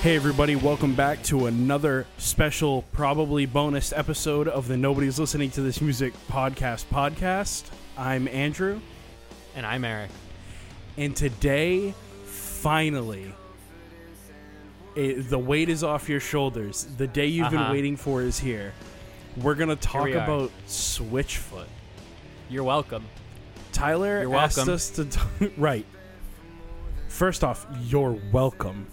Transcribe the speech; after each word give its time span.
Hey, 0.00 0.14
everybody, 0.14 0.54
welcome 0.54 0.94
back 0.94 1.22
to 1.24 1.46
another 1.46 2.06
special, 2.18 2.82
probably 2.92 3.46
bonus 3.46 3.92
episode 3.92 4.46
of 4.46 4.68
the 4.68 4.76
Nobody's 4.76 5.18
Listening 5.18 5.50
to 5.52 5.60
This 5.60 5.80
Music 5.80 6.14
podcast 6.28 6.84
podcast. 6.86 7.64
I'm 7.96 8.28
Andrew, 8.28 8.80
And 9.56 9.66
I'm 9.66 9.84
Eric. 9.84 10.10
and 10.96 11.16
today, 11.16 11.92
finally, 12.24 13.34
it, 14.94 15.28
the 15.28 15.38
weight 15.38 15.68
is 15.68 15.82
off 15.82 16.08
your 16.08 16.20
shoulders. 16.20 16.86
The 16.96 17.06
day 17.08 17.26
you've 17.26 17.50
been 17.50 17.58
Uh-huh. 17.60 17.72
waiting 17.72 17.96
for 17.96 18.22
is 18.22 18.38
here. 18.38 18.72
We're 19.36 19.56
going 19.56 19.68
to 19.70 19.76
talk 19.76 20.08
about 20.10 20.52
Switchfoot. 20.68 21.66
You're 22.48 22.64
welcome. 22.64 23.04
Tyler 23.72 24.22
You're 24.22 24.36
asked 24.36 24.58
us 24.68 24.90
to. 24.90 25.04
T- 25.06 25.20
right. 25.56 25.84
First 27.08 27.42
off, 27.44 27.66
you're 27.82 28.16
welcome. 28.32 28.86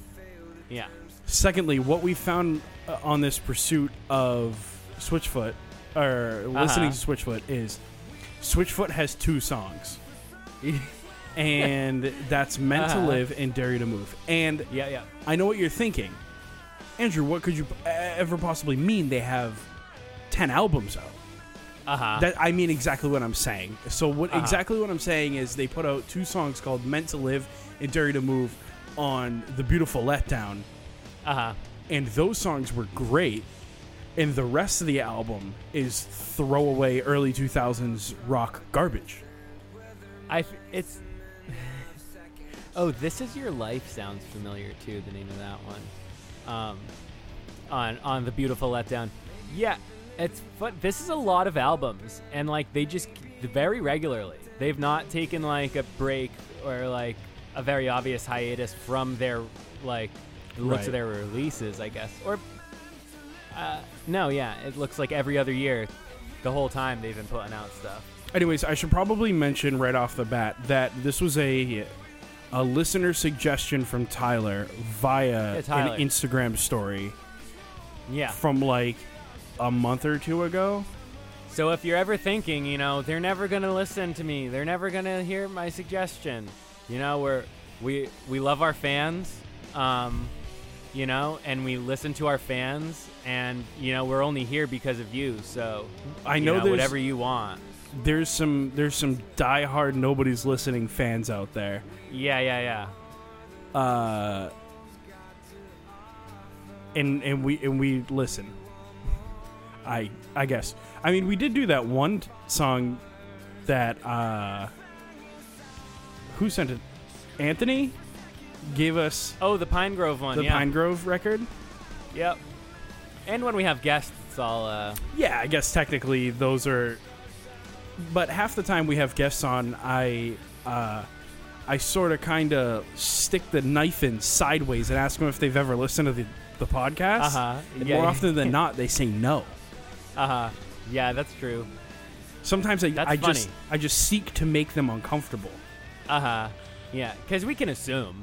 Yeah. 0.70 0.88
Secondly, 1.26 1.80
what 1.80 2.02
we 2.04 2.14
found 2.14 2.62
uh, 2.88 2.98
on 3.04 3.22
this 3.22 3.40
pursuit 3.40 3.92
of 4.10 4.56
Switchfoot, 5.00 5.54
or 5.96 6.44
listening 6.48 6.90
Uh-huh. 6.90 6.92
to 6.92 7.08
Switchfoot, 7.08 7.42
is 7.48 7.80
Switchfoot 8.42 8.92
has 8.92 9.16
two 9.16 9.40
songs, 9.40 9.98
and 11.36 12.04
that's 12.30 12.60
"Meant 12.60 12.90
to 12.92 12.98
Uh-huh. 12.98 13.08
Live" 13.08 13.34
and 13.38 13.54
"Dare 13.54 13.74
You 13.74 13.80
to 13.80 13.86
Move." 13.86 14.16
And 14.28 14.66
Yeah, 14.72 14.88
yeah. 14.90 15.02
I 15.26 15.36
know 15.36 15.46
what 15.46 15.58
you're 15.58 15.70
thinking, 15.70 16.12
Andrew. 17.00 17.24
What 17.24 17.42
could 17.42 17.58
you 17.58 17.66
ever 17.86 18.38
possibly 18.38 18.76
mean? 18.76 19.10
They 19.10 19.20
have 19.22 19.60
ten 20.30 20.52
albums 20.52 20.96
out. 20.96 21.04
Uh 21.88 21.98
huh. 21.98 22.18
That 22.22 22.36
I 22.40 22.52
mean 22.52 22.70
exactly 22.70 23.10
what 23.10 23.24
I'm 23.24 23.34
saying. 23.34 23.78
So 23.90 24.08
what 24.08 24.30
Uh-huh. 24.30 24.40
exactly 24.40 24.80
what 24.80 24.90
I'm 24.90 25.00
saying 25.00 25.36
is 25.36 25.56
they 25.56 25.68
put 25.68 25.86
out 25.86 26.08
two 26.08 26.24
songs 26.24 26.62
called 26.62 26.86
"Meant 26.86 27.10
to 27.10 27.18
Live" 27.18 27.48
and 27.82 27.92
"Dare 27.92 28.12
to 28.12 28.22
Move" 28.22 28.54
on 28.98 29.44
the 29.58 29.64
beautiful 29.64 30.04
letdown 30.04 30.62
Uh 31.26 31.34
huh. 31.34 31.54
and 31.90 32.08
those 32.08 32.38
songs 32.38 32.74
were 32.74 32.88
great 32.94 33.44
and 34.18 34.36
the 34.36 34.44
rest 34.44 34.82
of 34.82 34.88
the 34.88 35.02
album 35.02 35.54
is 35.74 36.04
throwaway 36.04 37.02
early 37.02 37.34
2000s 37.34 38.14
rock 38.28 38.62
garbage 38.72 39.24
I. 40.30 40.44
It's. 40.72 41.00
oh, 42.76 42.92
this 42.92 43.22
is 43.22 43.36
your 43.36 43.52
life 43.52 43.88
sounds 43.90 44.24
familiar 44.26 44.72
too. 44.86 45.02
The 45.06 45.12
name 45.12 45.30
of 45.30 45.38
that 45.40 45.60
one. 45.64 46.56
Um, 46.56 46.80
on 47.70 47.98
on 48.04 48.26
the 48.26 48.32
beautiful 48.32 48.72
letdown. 48.72 49.10
Yeah, 49.54 49.78
it's. 50.18 50.42
But 50.60 50.80
this 50.82 51.02
is 51.02 51.10
a 51.10 51.16
lot 51.16 51.48
of 51.48 51.58
albums, 51.58 52.22
and 52.34 52.50
like 52.50 52.72
they 52.74 52.86
just 52.86 53.10
very 53.42 53.82
regularly. 53.82 54.38
They've 54.58 54.80
not 54.80 55.10
taken 55.10 55.42
like 55.42 55.76
a 55.76 55.84
break 55.98 56.32
or 56.66 56.88
like 56.88 57.18
a 57.56 57.62
very 57.62 57.90
obvious 57.90 58.26
hiatus 58.26 58.74
from 58.74 59.18
their 59.18 59.42
like 59.84 60.12
the 60.56 60.62
looks 60.64 60.80
Right. 60.80 60.88
of 60.88 60.92
their 60.94 61.06
releases, 61.08 61.80
I 61.80 61.90
guess. 61.90 62.12
Or 62.26 62.40
uh, 63.56 63.78
no, 64.08 64.30
yeah, 64.30 64.56
it 64.66 64.78
looks 64.78 65.00
like 65.00 65.12
every 65.12 65.38
other 65.38 65.52
year, 65.54 65.88
the 66.44 66.52
whole 66.52 66.70
time 66.70 67.02
they've 67.02 67.16
been 67.16 67.26
putting 67.28 67.54
out 67.54 67.72
stuff. 67.72 68.04
anyways 68.36 68.64
i 68.64 68.74
should 68.74 68.92
probably 68.92 69.32
mention 69.32 69.80
right 69.80 69.96
off 69.96 70.16
the 70.16 70.26
bat 70.26 70.56
that 70.68 70.92
this 71.04 71.22
was 71.22 71.38
a 71.38 71.86
a 72.52 72.62
listener 72.64 73.14
suggestion 73.14 73.84
from 73.86 74.06
tyler 74.08 74.66
via 75.00 75.56
Yeah, 75.56 75.62
Tyler. 75.62 75.96
an 75.96 76.02
instagram 76.02 76.58
story 76.58 77.12
Yeah. 78.12 78.28
from 78.30 78.60
like 78.62 78.98
a 79.60 79.72
month 79.72 80.06
or 80.06 80.20
two 80.20 80.44
ago 80.44 80.84
So 81.50 81.70
if 81.72 81.86
you're 81.86 81.96
ever 81.98 82.18
thinking, 82.18 82.66
you 82.66 82.78
know, 82.78 83.02
they're 83.02 83.22
never 83.22 83.48
gonna 83.48 83.74
listen 83.74 84.14
to 84.16 84.24
me, 84.26 84.50
they're 84.50 84.66
never 84.66 84.90
gonna 84.92 85.24
hear 85.24 85.48
my 85.48 85.70
suggestion, 85.70 86.48
you 86.90 87.00
know, 87.00 87.20
we're 87.20 87.44
we 87.82 88.10
we 88.28 88.40
love 88.42 88.62
our 88.62 88.74
fans, 88.74 89.34
um, 89.74 90.28
you 90.96 91.06
know, 91.06 91.40
and 91.46 91.66
we 91.66 91.78
listen 91.78 92.14
to 92.16 92.28
our 92.28 92.38
fans, 92.38 93.08
and 93.26 93.64
you 93.80 93.94
know, 93.94 94.06
we're 94.06 94.24
only 94.24 94.46
here 94.46 94.66
because 94.66 95.00
of 95.00 95.14
you. 95.14 95.38
So 95.44 95.86
i 96.26 96.38
you 96.38 96.46
know, 96.46 96.66
whatever 96.66 96.98
you 96.98 97.18
want. 97.18 97.60
there's 98.04 98.30
some 98.30 98.72
there's 98.76 98.96
some 98.96 99.18
diehard 99.36 99.94
nobody's 99.96 100.46
listening 100.46 100.88
fans 100.88 101.30
out 101.30 101.54
there 101.54 101.84
Yeah, 102.12 102.40
yeah, 102.40 102.88
yeah. 103.74 103.80
uh, 103.80 104.50
and 106.96 107.22
and 107.24 107.44
we 107.44 107.58
and 107.62 107.80
we 107.80 108.06
listen. 108.10 108.48
I 109.86 110.10
I 110.36 110.46
guess. 110.46 110.76
I 111.04 111.12
mean, 111.12 111.28
we 111.28 111.36
did 111.36 111.54
do 111.54 111.66
that 111.68 111.86
one 111.86 112.24
song 112.48 112.98
that 113.66 114.04
uh, 114.06 114.68
who 116.38 116.50
sent 116.50 116.72
it? 116.72 116.80
Anthony 117.38 117.92
gave 118.74 118.98
us 118.98 119.34
Oh, 119.42 119.58
the 119.58 119.66
Pine 119.66 119.96
Grove 119.96 120.22
one. 120.22 120.38
the 120.38 120.44
yeah. 120.46 120.54
Pine 120.58 120.72
Grove 120.72 121.06
record. 121.08 121.42
Yep. 122.16 122.38
And 123.28 123.44
when 123.44 123.56
we 123.56 123.64
have 123.64 123.82
guests, 123.82 124.12
it's 124.30 124.40
all 124.40 124.66
uh, 124.68 124.96
Yeah, 125.18 125.40
I 125.40 125.48
guess 125.48 125.72
technically 125.74 126.30
those 126.32 126.68
are. 126.68 126.98
But 128.14 128.30
half 128.30 128.56
the 128.56 128.64
time 128.64 128.88
we 128.88 128.98
have 128.98 129.16
guests 129.16 129.44
on, 129.44 129.76
I 129.82 130.34
uh, 130.66 131.04
I 131.68 131.78
sort 131.78 132.12
of 132.12 132.22
kind 132.22 132.54
of 132.54 132.86
stick 132.96 133.50
the 133.52 133.62
knife 133.62 134.04
in 134.04 134.20
sideways 134.20 134.90
and 134.90 135.00
ask 135.00 135.20
them 135.20 135.28
if 135.30 135.40
they've 135.40 135.56
ever 135.56 135.76
listened 135.76 136.08
to 136.08 136.12
the 136.14 136.26
the 136.60 136.68
podcast. 136.68 137.22
uh 137.22 137.30
huh. 137.30 137.62
And 137.80 137.90
more 137.90 138.06
often 138.06 138.36
than 138.36 138.52
not, 138.60 138.76
they 138.76 138.88
say 138.88 139.06
no. 139.06 139.46
uh 140.18 140.28
huh. 140.28 140.50
Yeah, 140.92 141.14
that's 141.14 141.34
true. 141.36 141.66
Sometimes 142.44 142.84
I, 142.84 142.90
That's 142.92 143.10
I 143.10 143.16
just 143.16 143.48
funny. 143.48 143.58
I 143.72 143.78
just 143.78 143.98
seek 144.08 144.32
to 144.36 144.46
make 144.46 144.74
them 144.74 144.90
uncomfortable. 144.92 145.50
Uh 146.08 146.20
huh. 146.20 146.48
Yeah, 146.94 147.14
because 147.24 147.44
we 147.46 147.56
can 147.56 147.70
assume. 147.70 148.22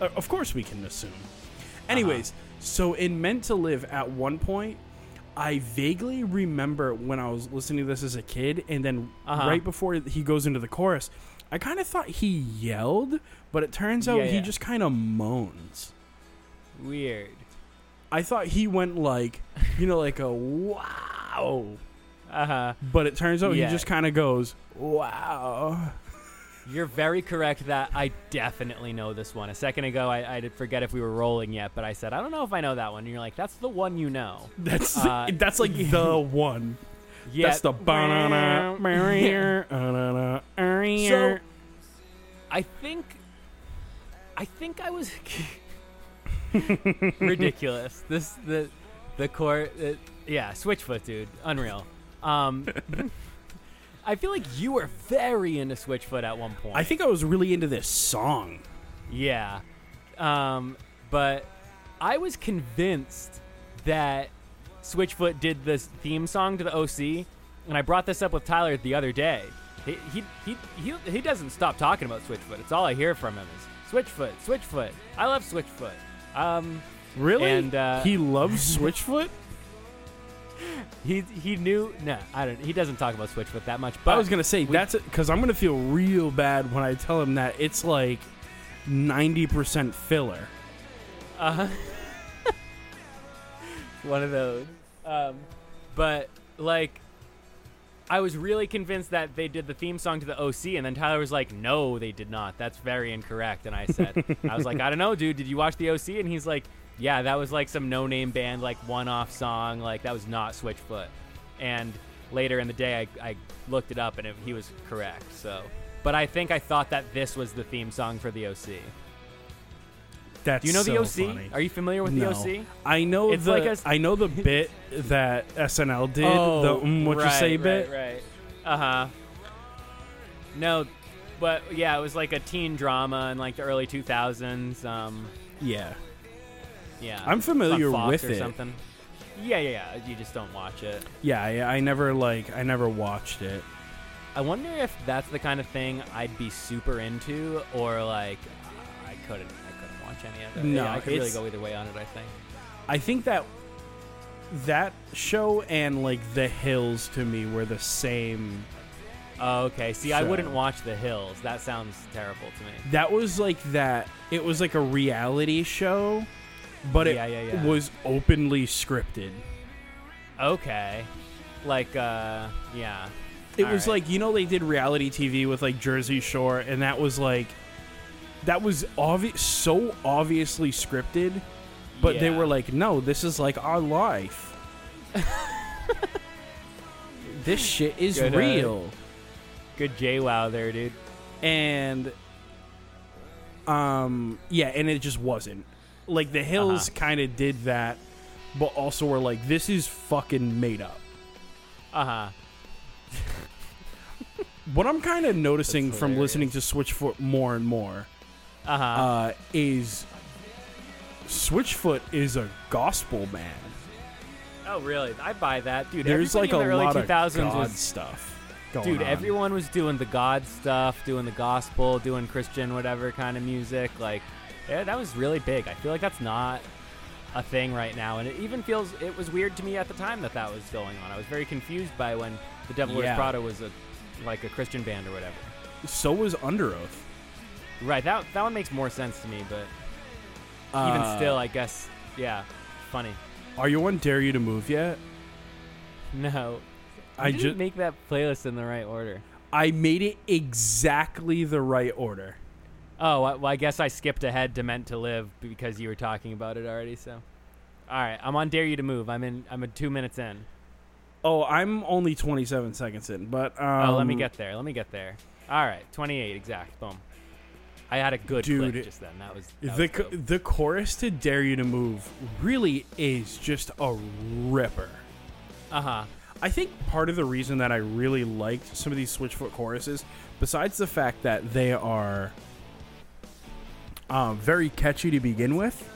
Uh, 0.00 0.08
of 0.16 0.28
course, 0.28 0.54
we 0.54 0.62
can 0.62 0.84
assume. 0.84 1.10
Uh-huh. 1.10 1.92
Anyways, 1.92 2.32
so 2.60 2.94
in 2.94 3.20
Meant 3.20 3.44
to 3.44 3.54
Live, 3.54 3.84
at 3.86 4.10
one 4.10 4.38
point, 4.38 4.76
I 5.36 5.60
vaguely 5.60 6.24
remember 6.24 6.92
when 6.94 7.18
I 7.20 7.30
was 7.30 7.50
listening 7.52 7.84
to 7.84 7.88
this 7.88 8.02
as 8.02 8.16
a 8.16 8.22
kid, 8.22 8.64
and 8.68 8.84
then 8.84 9.10
Uh-huh. 9.26 9.48
right 9.48 9.62
before 9.62 9.94
he 9.94 10.22
goes 10.22 10.46
into 10.46 10.58
the 10.60 10.68
chorus, 10.68 11.10
I 11.50 11.58
kind 11.58 11.78
of 11.80 11.86
thought 11.86 12.08
he 12.08 12.28
yelled, 12.28 13.20
but 13.52 13.62
it 13.62 13.72
turns 13.72 14.06
out 14.08 14.18
Yeah, 14.18 14.26
he 14.26 14.40
just 14.40 14.60
kind 14.60 14.82
of 14.82 14.92
moans. 14.92 15.92
Weird. 16.82 17.30
I 18.12 18.22
thought 18.22 18.46
he 18.48 18.66
went 18.66 18.96
like, 18.98 19.42
you 19.78 19.86
know, 19.86 19.98
like 19.98 20.18
a 20.18 20.30
wow, 20.32 21.66
Uh 22.30 22.46
huh. 22.46 22.74
but 22.92 23.06
it 23.06 23.16
turns 23.16 23.42
out 23.42 23.54
Yeah. 23.54 23.66
he 23.66 23.72
just 23.72 23.86
kind 23.86 24.06
of 24.06 24.14
goes 24.14 24.54
wow. 24.74 25.92
You're 26.70 26.86
very 26.86 27.22
correct 27.22 27.66
that 27.66 27.90
I 27.94 28.12
definitely 28.28 28.92
know 28.92 29.14
this 29.14 29.34
one. 29.34 29.48
A 29.48 29.54
second 29.54 29.84
ago, 29.84 30.10
I, 30.10 30.36
I 30.36 30.48
forget 30.50 30.82
if 30.82 30.92
we 30.92 31.00
were 31.00 31.10
rolling 31.12 31.50
yet, 31.52 31.70
but 31.74 31.82
I 31.84 31.94
said, 31.94 32.12
I 32.12 32.20
don't 32.20 32.30
know 32.30 32.44
if 32.44 32.52
I 32.52 32.60
know 32.60 32.74
that 32.74 32.92
one. 32.92 33.04
And 33.04 33.08
you're 33.08 33.20
like, 33.20 33.36
that's 33.36 33.54
the 33.54 33.68
one 33.68 33.96
you 33.96 34.10
know. 34.10 34.50
That's 34.58 34.96
Uh, 34.96 35.28
that's 35.32 35.58
like 35.58 35.74
the 35.90 36.18
one. 36.30 36.76
Yeah. 37.32 37.48
That's 37.48 37.60
the 37.60 37.72
banana. 37.72 38.76
So, 41.08 41.38
I 42.50 42.62
think. 42.62 43.04
I 44.36 44.44
think 44.44 44.80
I 44.80 44.90
was. 44.90 45.10
ridiculous. 47.20 48.04
This, 48.08 48.30
the, 48.46 48.68
the 49.16 49.28
core. 49.28 49.68
Uh, 49.82 49.92
yeah, 50.26 50.52
Switchfoot, 50.52 51.04
dude. 51.04 51.28
Unreal. 51.44 51.86
Um. 52.22 52.66
I 54.08 54.14
feel 54.14 54.30
like 54.30 54.46
you 54.58 54.72
were 54.72 54.88
very 55.08 55.58
into 55.58 55.74
Switchfoot 55.74 56.22
at 56.22 56.38
one 56.38 56.54
point. 56.62 56.74
I 56.74 56.82
think 56.82 57.02
I 57.02 57.06
was 57.06 57.22
really 57.22 57.52
into 57.52 57.66
this 57.66 57.86
song. 57.86 58.60
Yeah. 59.12 59.60
Um, 60.16 60.78
but 61.10 61.44
I 62.00 62.16
was 62.16 62.34
convinced 62.34 63.42
that 63.84 64.30
Switchfoot 64.82 65.40
did 65.40 65.62
this 65.66 65.86
theme 66.02 66.26
song 66.26 66.56
to 66.56 66.64
the 66.64 66.74
OC, 66.74 67.26
and 67.68 67.76
I 67.76 67.82
brought 67.82 68.06
this 68.06 68.22
up 68.22 68.32
with 68.32 68.46
Tyler 68.46 68.78
the 68.78 68.94
other 68.94 69.12
day. 69.12 69.42
He 69.84 69.98
he 70.14 70.24
he 70.46 70.56
he, 70.82 70.94
he 71.10 71.20
doesn't 71.20 71.50
stop 71.50 71.76
talking 71.76 72.06
about 72.06 72.26
Switchfoot. 72.26 72.60
It's 72.60 72.72
all 72.72 72.86
I 72.86 72.94
hear 72.94 73.14
from 73.14 73.34
him 73.34 73.46
is 73.58 73.92
Switchfoot, 73.92 74.32
Switchfoot. 74.44 74.90
I 75.18 75.26
love 75.26 75.44
Switchfoot. 75.44 75.92
Um, 76.34 76.80
Really? 77.16 77.50
And, 77.50 77.74
uh, 77.74 78.02
he 78.02 78.16
loves 78.16 78.76
Switchfoot? 78.76 79.28
he 81.04 81.20
he 81.20 81.56
knew 81.56 81.94
no, 82.02 82.18
I 82.34 82.46
don't. 82.46 82.58
He 82.58 82.72
doesn't 82.72 82.96
talk 82.96 83.14
about 83.14 83.28
Switchfoot 83.28 83.64
that 83.64 83.80
much. 83.80 83.94
But 84.04 84.14
I 84.14 84.16
was 84.16 84.28
going 84.28 84.38
to 84.38 84.44
say, 84.44 84.64
we- 84.64 84.72
that's 84.72 84.94
because 84.94 85.30
I'm 85.30 85.38
going 85.38 85.48
to 85.48 85.54
feel 85.54 85.76
real 85.76 86.30
bad 86.30 86.72
when 86.72 86.84
I 86.84 86.94
tell 86.94 87.20
him 87.20 87.34
that 87.36 87.54
it's 87.58 87.84
like 87.84 88.18
90% 88.88 89.92
filler. 89.94 90.48
Uh, 91.38 91.52
huh. 91.52 91.68
one 94.02 94.22
of 94.22 94.30
those. 94.30 94.66
Um, 95.04 95.36
but 95.94 96.28
like, 96.56 97.00
I 98.10 98.20
was 98.20 98.36
really 98.36 98.66
convinced 98.66 99.10
that 99.10 99.36
they 99.36 99.48
did 99.48 99.66
the 99.66 99.74
theme 99.74 99.98
song 99.98 100.20
to 100.20 100.26
the 100.26 100.40
OC, 100.40 100.76
and 100.76 100.86
then 100.86 100.94
Tyler 100.94 101.18
was 101.18 101.30
like, 101.30 101.52
"No, 101.52 101.98
they 101.98 102.12
did 102.12 102.30
not. 102.30 102.56
That's 102.56 102.78
very 102.78 103.12
incorrect." 103.12 103.66
And 103.66 103.76
I 103.76 103.86
said, 103.86 104.24
"I 104.48 104.56
was 104.56 104.64
like, 104.64 104.80
I 104.80 104.88
don't 104.88 104.98
know, 104.98 105.14
dude. 105.14 105.36
Did 105.36 105.46
you 105.46 105.56
watch 105.56 105.76
the 105.76 105.90
OC?" 105.90 106.08
And 106.10 106.28
he's 106.28 106.46
like, 106.46 106.64
"Yeah, 106.98 107.22
that 107.22 107.34
was 107.36 107.50
like 107.52 107.68
some 107.68 107.88
no-name 107.88 108.30
band, 108.30 108.62
like 108.62 108.76
one-off 108.88 109.30
song. 109.32 109.80
Like 109.80 110.02
that 110.02 110.12
was 110.12 110.26
not 110.26 110.52
Switchfoot." 110.54 111.06
And 111.60 111.92
later 112.32 112.58
in 112.60 112.66
the 112.66 112.72
day, 112.72 113.06
I, 113.20 113.28
I 113.30 113.36
looked 113.68 113.90
it 113.90 113.98
up, 113.98 114.18
and 114.18 114.26
it, 114.26 114.36
he 114.44 114.52
was 114.52 114.70
correct. 114.88 115.24
So, 115.32 115.62
but 116.02 116.14
I 116.14 116.26
think 116.26 116.50
I 116.50 116.58
thought 116.58 116.90
that 116.90 117.12
this 117.14 117.36
was 117.36 117.52
the 117.52 117.64
theme 117.64 117.90
song 117.90 118.18
for 118.18 118.30
the 118.30 118.46
OC. 118.48 118.80
That's 120.44 120.62
Do 120.62 120.68
you 120.68 120.74
know 120.74 120.82
the 120.82 120.98
OC? 120.98 121.34
funny. 121.34 121.50
Are 121.52 121.60
you 121.60 121.68
familiar 121.68 122.02
with 122.02 122.12
no. 122.12 122.32
the 122.32 122.58
OC? 122.60 122.64
I 122.86 123.04
know 123.04 123.32
It's 123.32 123.44
the 123.44 123.50
like 123.50 123.64
a 123.64 123.76
I 123.84 123.98
know 123.98 124.14
the 124.14 124.28
bit 124.28 124.70
that 124.90 125.48
SNL 125.56 126.12
did. 126.12 126.24
the 126.24 126.28
mm, 126.76 127.04
what 127.04 127.18
you 127.18 127.24
Oh, 127.24 127.28
say 127.28 127.56
right, 127.56 127.62
bit. 127.62 127.90
Right. 127.90 128.22
Uh 128.64 128.76
huh. 128.76 129.06
No, 130.56 130.86
but 131.40 131.62
yeah, 131.76 131.96
it 131.98 132.00
was 132.00 132.14
like 132.16 132.32
a 132.32 132.38
teen 132.40 132.76
drama 132.76 133.30
in 133.32 133.38
like 133.38 133.56
the 133.56 133.62
early 133.62 133.86
2000s. 133.86 134.84
Um, 134.84 135.26
Yeah. 135.60 135.94
Yeah. 137.00 137.22
I'm 137.26 137.40
familiar 137.40 137.90
with 137.90 138.24
or 138.24 138.30
it. 138.30 138.38
something. 138.38 138.72
Yeah, 139.42 139.58
yeah, 139.58 139.70
yeah. 139.94 140.06
You 140.06 140.16
just 140.16 140.34
don't 140.34 140.52
watch 140.52 140.82
it. 140.82 141.04
Yeah, 141.22 141.42
I, 141.42 141.76
I 141.76 141.80
never 141.80 142.12
like 142.12 142.54
I 142.56 142.62
never 142.62 142.88
watched 142.88 143.42
it. 143.42 143.62
I 144.34 144.40
wonder 144.40 144.68
if 144.68 144.96
that's 145.06 145.28
the 145.28 145.38
kind 145.38 145.60
of 145.60 145.66
thing 145.68 146.02
I'd 146.14 146.36
be 146.38 146.50
super 146.50 147.00
into, 147.00 147.62
or 147.74 148.02
like 148.04 148.38
I 149.06 149.14
couldn't, 149.26 149.48
I 149.48 149.80
couldn't 149.80 150.06
watch 150.06 150.24
any 150.24 150.44
of 150.44 150.56
it. 150.56 150.64
No, 150.64 150.84
yeah, 150.84 150.92
I 150.92 151.00
could 151.00 151.12
really 151.14 151.30
go 151.30 151.46
either 151.46 151.60
way 151.60 151.74
on 151.74 151.86
it. 151.86 151.96
I 151.96 152.04
think. 152.04 152.26
I 152.88 152.98
think 152.98 153.24
that 153.24 153.44
that 154.66 154.92
show 155.12 155.62
and 155.62 156.02
like 156.02 156.20
The 156.34 156.48
Hills 156.48 157.08
to 157.14 157.24
me 157.24 157.46
were 157.46 157.64
the 157.64 157.78
same. 157.78 158.64
Oh, 159.40 159.64
okay. 159.64 159.92
See, 159.92 160.12
I 160.12 160.22
wouldn't 160.22 160.50
watch 160.50 160.82
The 160.82 160.96
Hills. 160.96 161.36
That 161.42 161.60
sounds 161.60 161.96
terrible 162.12 162.48
to 162.58 162.64
me. 162.64 162.70
That 162.90 163.12
was 163.12 163.38
like 163.38 163.62
that. 163.72 164.08
It 164.30 164.44
was 164.44 164.60
like 164.60 164.74
a 164.74 164.80
reality 164.80 165.62
show, 165.62 166.26
but 166.92 167.06
it 167.06 167.16
Yeah, 167.16 167.26
yeah, 167.26 167.42
yeah. 167.42 167.64
was 167.64 167.90
openly 168.04 168.66
scripted. 168.66 169.32
Okay. 170.40 171.04
Like, 171.64 171.94
uh, 171.96 172.48
yeah. 172.74 173.08
It 173.56 173.64
All 173.64 173.72
was 173.72 173.86
right. 173.88 173.94
like 173.94 174.08
you 174.08 174.18
know 174.20 174.32
they 174.32 174.44
did 174.44 174.62
reality 174.62 175.10
TV 175.10 175.48
with 175.48 175.62
like 175.62 175.80
Jersey 175.80 176.20
Shore, 176.20 176.60
and 176.60 176.82
that 176.82 177.00
was 177.00 177.18
like 177.18 177.48
that 178.44 178.62
was 178.62 178.84
obvious, 178.96 179.40
so 179.40 179.94
obviously 180.04 180.70
scripted. 180.70 181.40
But 182.00 182.20
they 182.20 182.30
were 182.30 182.46
like, 182.46 182.72
no, 182.72 183.00
this 183.00 183.24
is 183.24 183.40
like 183.40 183.62
our 183.62 183.80
life. 183.80 184.56
this 187.44 187.60
shit 187.60 187.96
is 187.98 188.20
Good, 188.20 188.34
uh, 188.34 188.38
real. 188.38 188.90
Good 189.76 190.22
Wow 190.22 190.48
there, 190.50 190.70
dude. 190.72 190.92
and 191.42 192.12
um 193.66 194.38
yeah 194.48 194.68
and 194.68 194.88
it 194.88 195.00
just 195.00 195.20
wasn't 195.20 195.64
like 196.08 196.32
the 196.32 196.42
hills 196.42 196.88
Uh-huh. 196.88 196.98
kind 196.98 197.20
of 197.20 197.36
did 197.36 197.64
that 197.64 197.96
but 198.58 198.74
also 198.74 199.06
were 199.06 199.18
like 199.18 199.46
this 199.46 199.68
is 199.68 199.86
fucking 199.86 200.58
made 200.58 200.80
up 200.80 200.98
Uh 201.92 202.04
huh. 202.04 202.28
what 204.74 204.86
i'm 204.86 205.00
kind 205.00 205.26
of 205.26 205.36
noticing 205.36 205.92
from 205.92 206.16
listening 206.18 206.50
to 206.50 206.58
switchfoot 206.58 207.18
more 207.20 207.54
and 207.56 207.64
more 207.64 208.06
Uh 208.66 208.78
huh. 208.78 208.84
uh 208.84 209.32
is 209.52 210.06
switchfoot 211.26 212.00
is 212.12 212.36
a 212.36 212.48
gospel 212.70 213.26
band 213.32 213.54
oh, 214.70 214.80
really? 214.80 215.14
I 215.22 215.32
buy 215.32 215.60
that, 215.62 215.90
dude. 215.90 216.04
there's 216.04 216.34
like 216.34 216.52
a 216.52 216.56
the 216.58 216.64
early 216.64 216.84
lot 216.84 216.94
2000s 216.94 217.26
of 217.26 217.34
god 217.34 217.56
was 217.56 217.72
stuff 217.72 218.34
going 218.74 218.86
Dude, 218.86 219.00
on. 219.02 219.08
everyone 219.08 219.54
was 219.54 219.66
doing 219.70 219.96
the 219.96 220.04
God 220.04 220.46
stuff, 220.46 221.02
doing 221.06 221.24
the 221.24 221.30
gospel, 221.30 221.98
doing 222.00 222.26
Christian 222.26 222.74
whatever 222.74 223.10
kind 223.12 223.38
of 223.38 223.42
music. 223.42 223.90
Like, 223.98 224.20
yeah, 224.68 224.84
that 224.84 224.98
was 224.98 225.16
really 225.16 225.38
big. 225.40 225.66
I 225.68 225.74
feel 225.74 225.90
like 225.92 226.00
that's 226.00 226.20
not 226.20 226.60
a 227.34 227.42
thing 227.42 227.74
right 227.74 227.94
now, 227.96 228.18
and 228.18 228.28
it 228.28 228.36
even 228.40 228.62
feels 228.62 228.92
it 229.02 229.16
was 229.16 229.30
weird 229.30 229.56
to 229.56 229.64
me 229.64 229.76
at 229.76 229.88
the 229.88 229.94
time 229.94 230.20
that 230.22 230.32
that 230.34 230.52
was 230.52 230.62
going 230.72 230.96
on. 231.04 231.10
I 231.12 231.16
was 231.16 231.26
very 231.26 231.44
confused 231.44 231.92
by 231.98 232.14
when 232.16 232.38
the 232.68 232.74
Devil 232.74 232.94
Wears 232.96 233.06
Yeah. 233.06 233.16
Prada 233.16 233.40
was 233.40 233.60
a 233.60 233.70
like 234.24 234.44
a 234.44 234.48
Christian 234.48 234.82
band 234.82 235.06
or 235.06 235.12
whatever. 235.12 235.36
so 235.86 236.12
was 236.12 236.34
under 236.42 236.74
oath 236.74 237.04
Right. 237.82 238.02
That 238.02 238.24
that 238.34 238.42
one 238.42 238.52
makes 238.54 238.72
more 238.72 238.90
sense 238.90 239.20
to 239.22 239.28
me, 239.28 239.44
but 239.48 239.64
even 240.74 241.00
Uh, 241.02 241.16
still, 241.16 241.36
I 241.36 241.46
guess, 241.46 241.88
yeah, 242.16 242.42
funny. 242.90 243.12
are 243.56 243.68
you 243.68 243.84
on 243.86 243.98
dare 243.98 244.20
you 244.20 244.32
to 244.32 244.40
move 244.40 244.68
yet 244.68 244.98
No, 246.12 246.60
I 247.18 247.28
I 247.28 247.32
just 247.32 247.56
make 247.56 247.76
that 247.76 247.94
playlist 248.10 248.46
in 248.46 248.54
the 248.56 248.64
right 248.64 248.84
order. 248.84 249.20
i 249.52 249.70
made 249.70 250.02
it 250.02 250.16
exactly 250.26 251.44
the 251.44 251.60
right 251.60 251.92
order 251.96 252.36
Oh, 253.00 253.22
well, 253.22 253.46
I 253.46 253.56
guess 253.56 253.78
I 253.80 253.88
skipped 253.88 254.24
ahead 254.24 254.54
to 254.56 254.62
Meant 254.62 254.88
to 254.88 254.96
Live 254.98 255.28
because 255.40 255.80
you 255.80 255.88
were 255.88 255.94
talking 255.94 256.32
about 256.32 256.56
it 256.56 256.66
already. 256.66 256.96
So, 256.96 257.12
all 257.90 257.96
right, 258.00 258.18
I'm 258.22 258.34
on 258.34 258.48
Dare 258.48 258.64
You 258.64 258.76
to 258.76 258.82
Move. 258.82 259.08
I'm 259.08 259.22
in. 259.22 259.44
I'm 259.50 259.62
at 259.62 259.74
two 259.74 259.88
minutes 259.90 260.18
in. 260.18 260.44
Oh, 261.24 261.44
I'm 261.44 261.84
only 261.84 262.14
27 262.14 262.74
seconds 262.74 263.10
in, 263.10 263.26
but 263.26 263.60
um, 263.60 263.90
oh, 263.90 263.96
let 263.96 264.06
me 264.06 264.14
get 264.14 264.34
there. 264.34 264.54
Let 264.56 264.64
me 264.64 264.72
get 264.72 264.90
there. 264.90 265.16
All 265.48 265.64
right, 265.64 265.84
28 265.92 266.36
exact. 266.36 266.78
Boom. 266.80 266.98
I 267.90 267.96
had 267.98 268.12
a 268.12 268.18
good 268.18 268.44
Dude, 268.44 268.84
just 268.84 269.00
then. 269.00 269.18
That 269.18 269.34
was 269.34 269.46
that 269.62 269.76
the 269.76 269.82
was 269.82 269.90
co- 269.90 270.10
the 270.16 270.38
chorus 270.38 270.94
to 270.96 271.10
"Dare 271.10 271.42
You 271.42 271.56
to 271.56 271.64
Move" 271.64 272.06
really 272.42 272.84
is 272.98 273.38
just 273.38 273.70
a 273.78 273.96
ripper. 274.44 274.90
uh 275.72 275.80
huh. 275.80 276.04
I 276.40 276.50
think 276.50 276.70
part 276.88 277.08
of 277.08 277.16
the 277.16 277.24
reason 277.24 277.58
that 277.58 277.72
I 277.72 277.76
really 277.76 278.24
liked 278.24 278.76
some 278.76 278.92
of 278.92 278.96
these 278.96 279.16
Switchfoot 279.16 279.52
choruses, 279.52 280.04
besides 280.38 280.76
the 280.76 280.86
fact 280.86 281.22
that 281.22 281.52
they 281.52 281.72
are 281.72 282.32
um, 284.10 284.38
very 284.38 284.68
catchy 284.70 285.10
to 285.10 285.20
begin 285.20 285.56
with, 285.56 285.88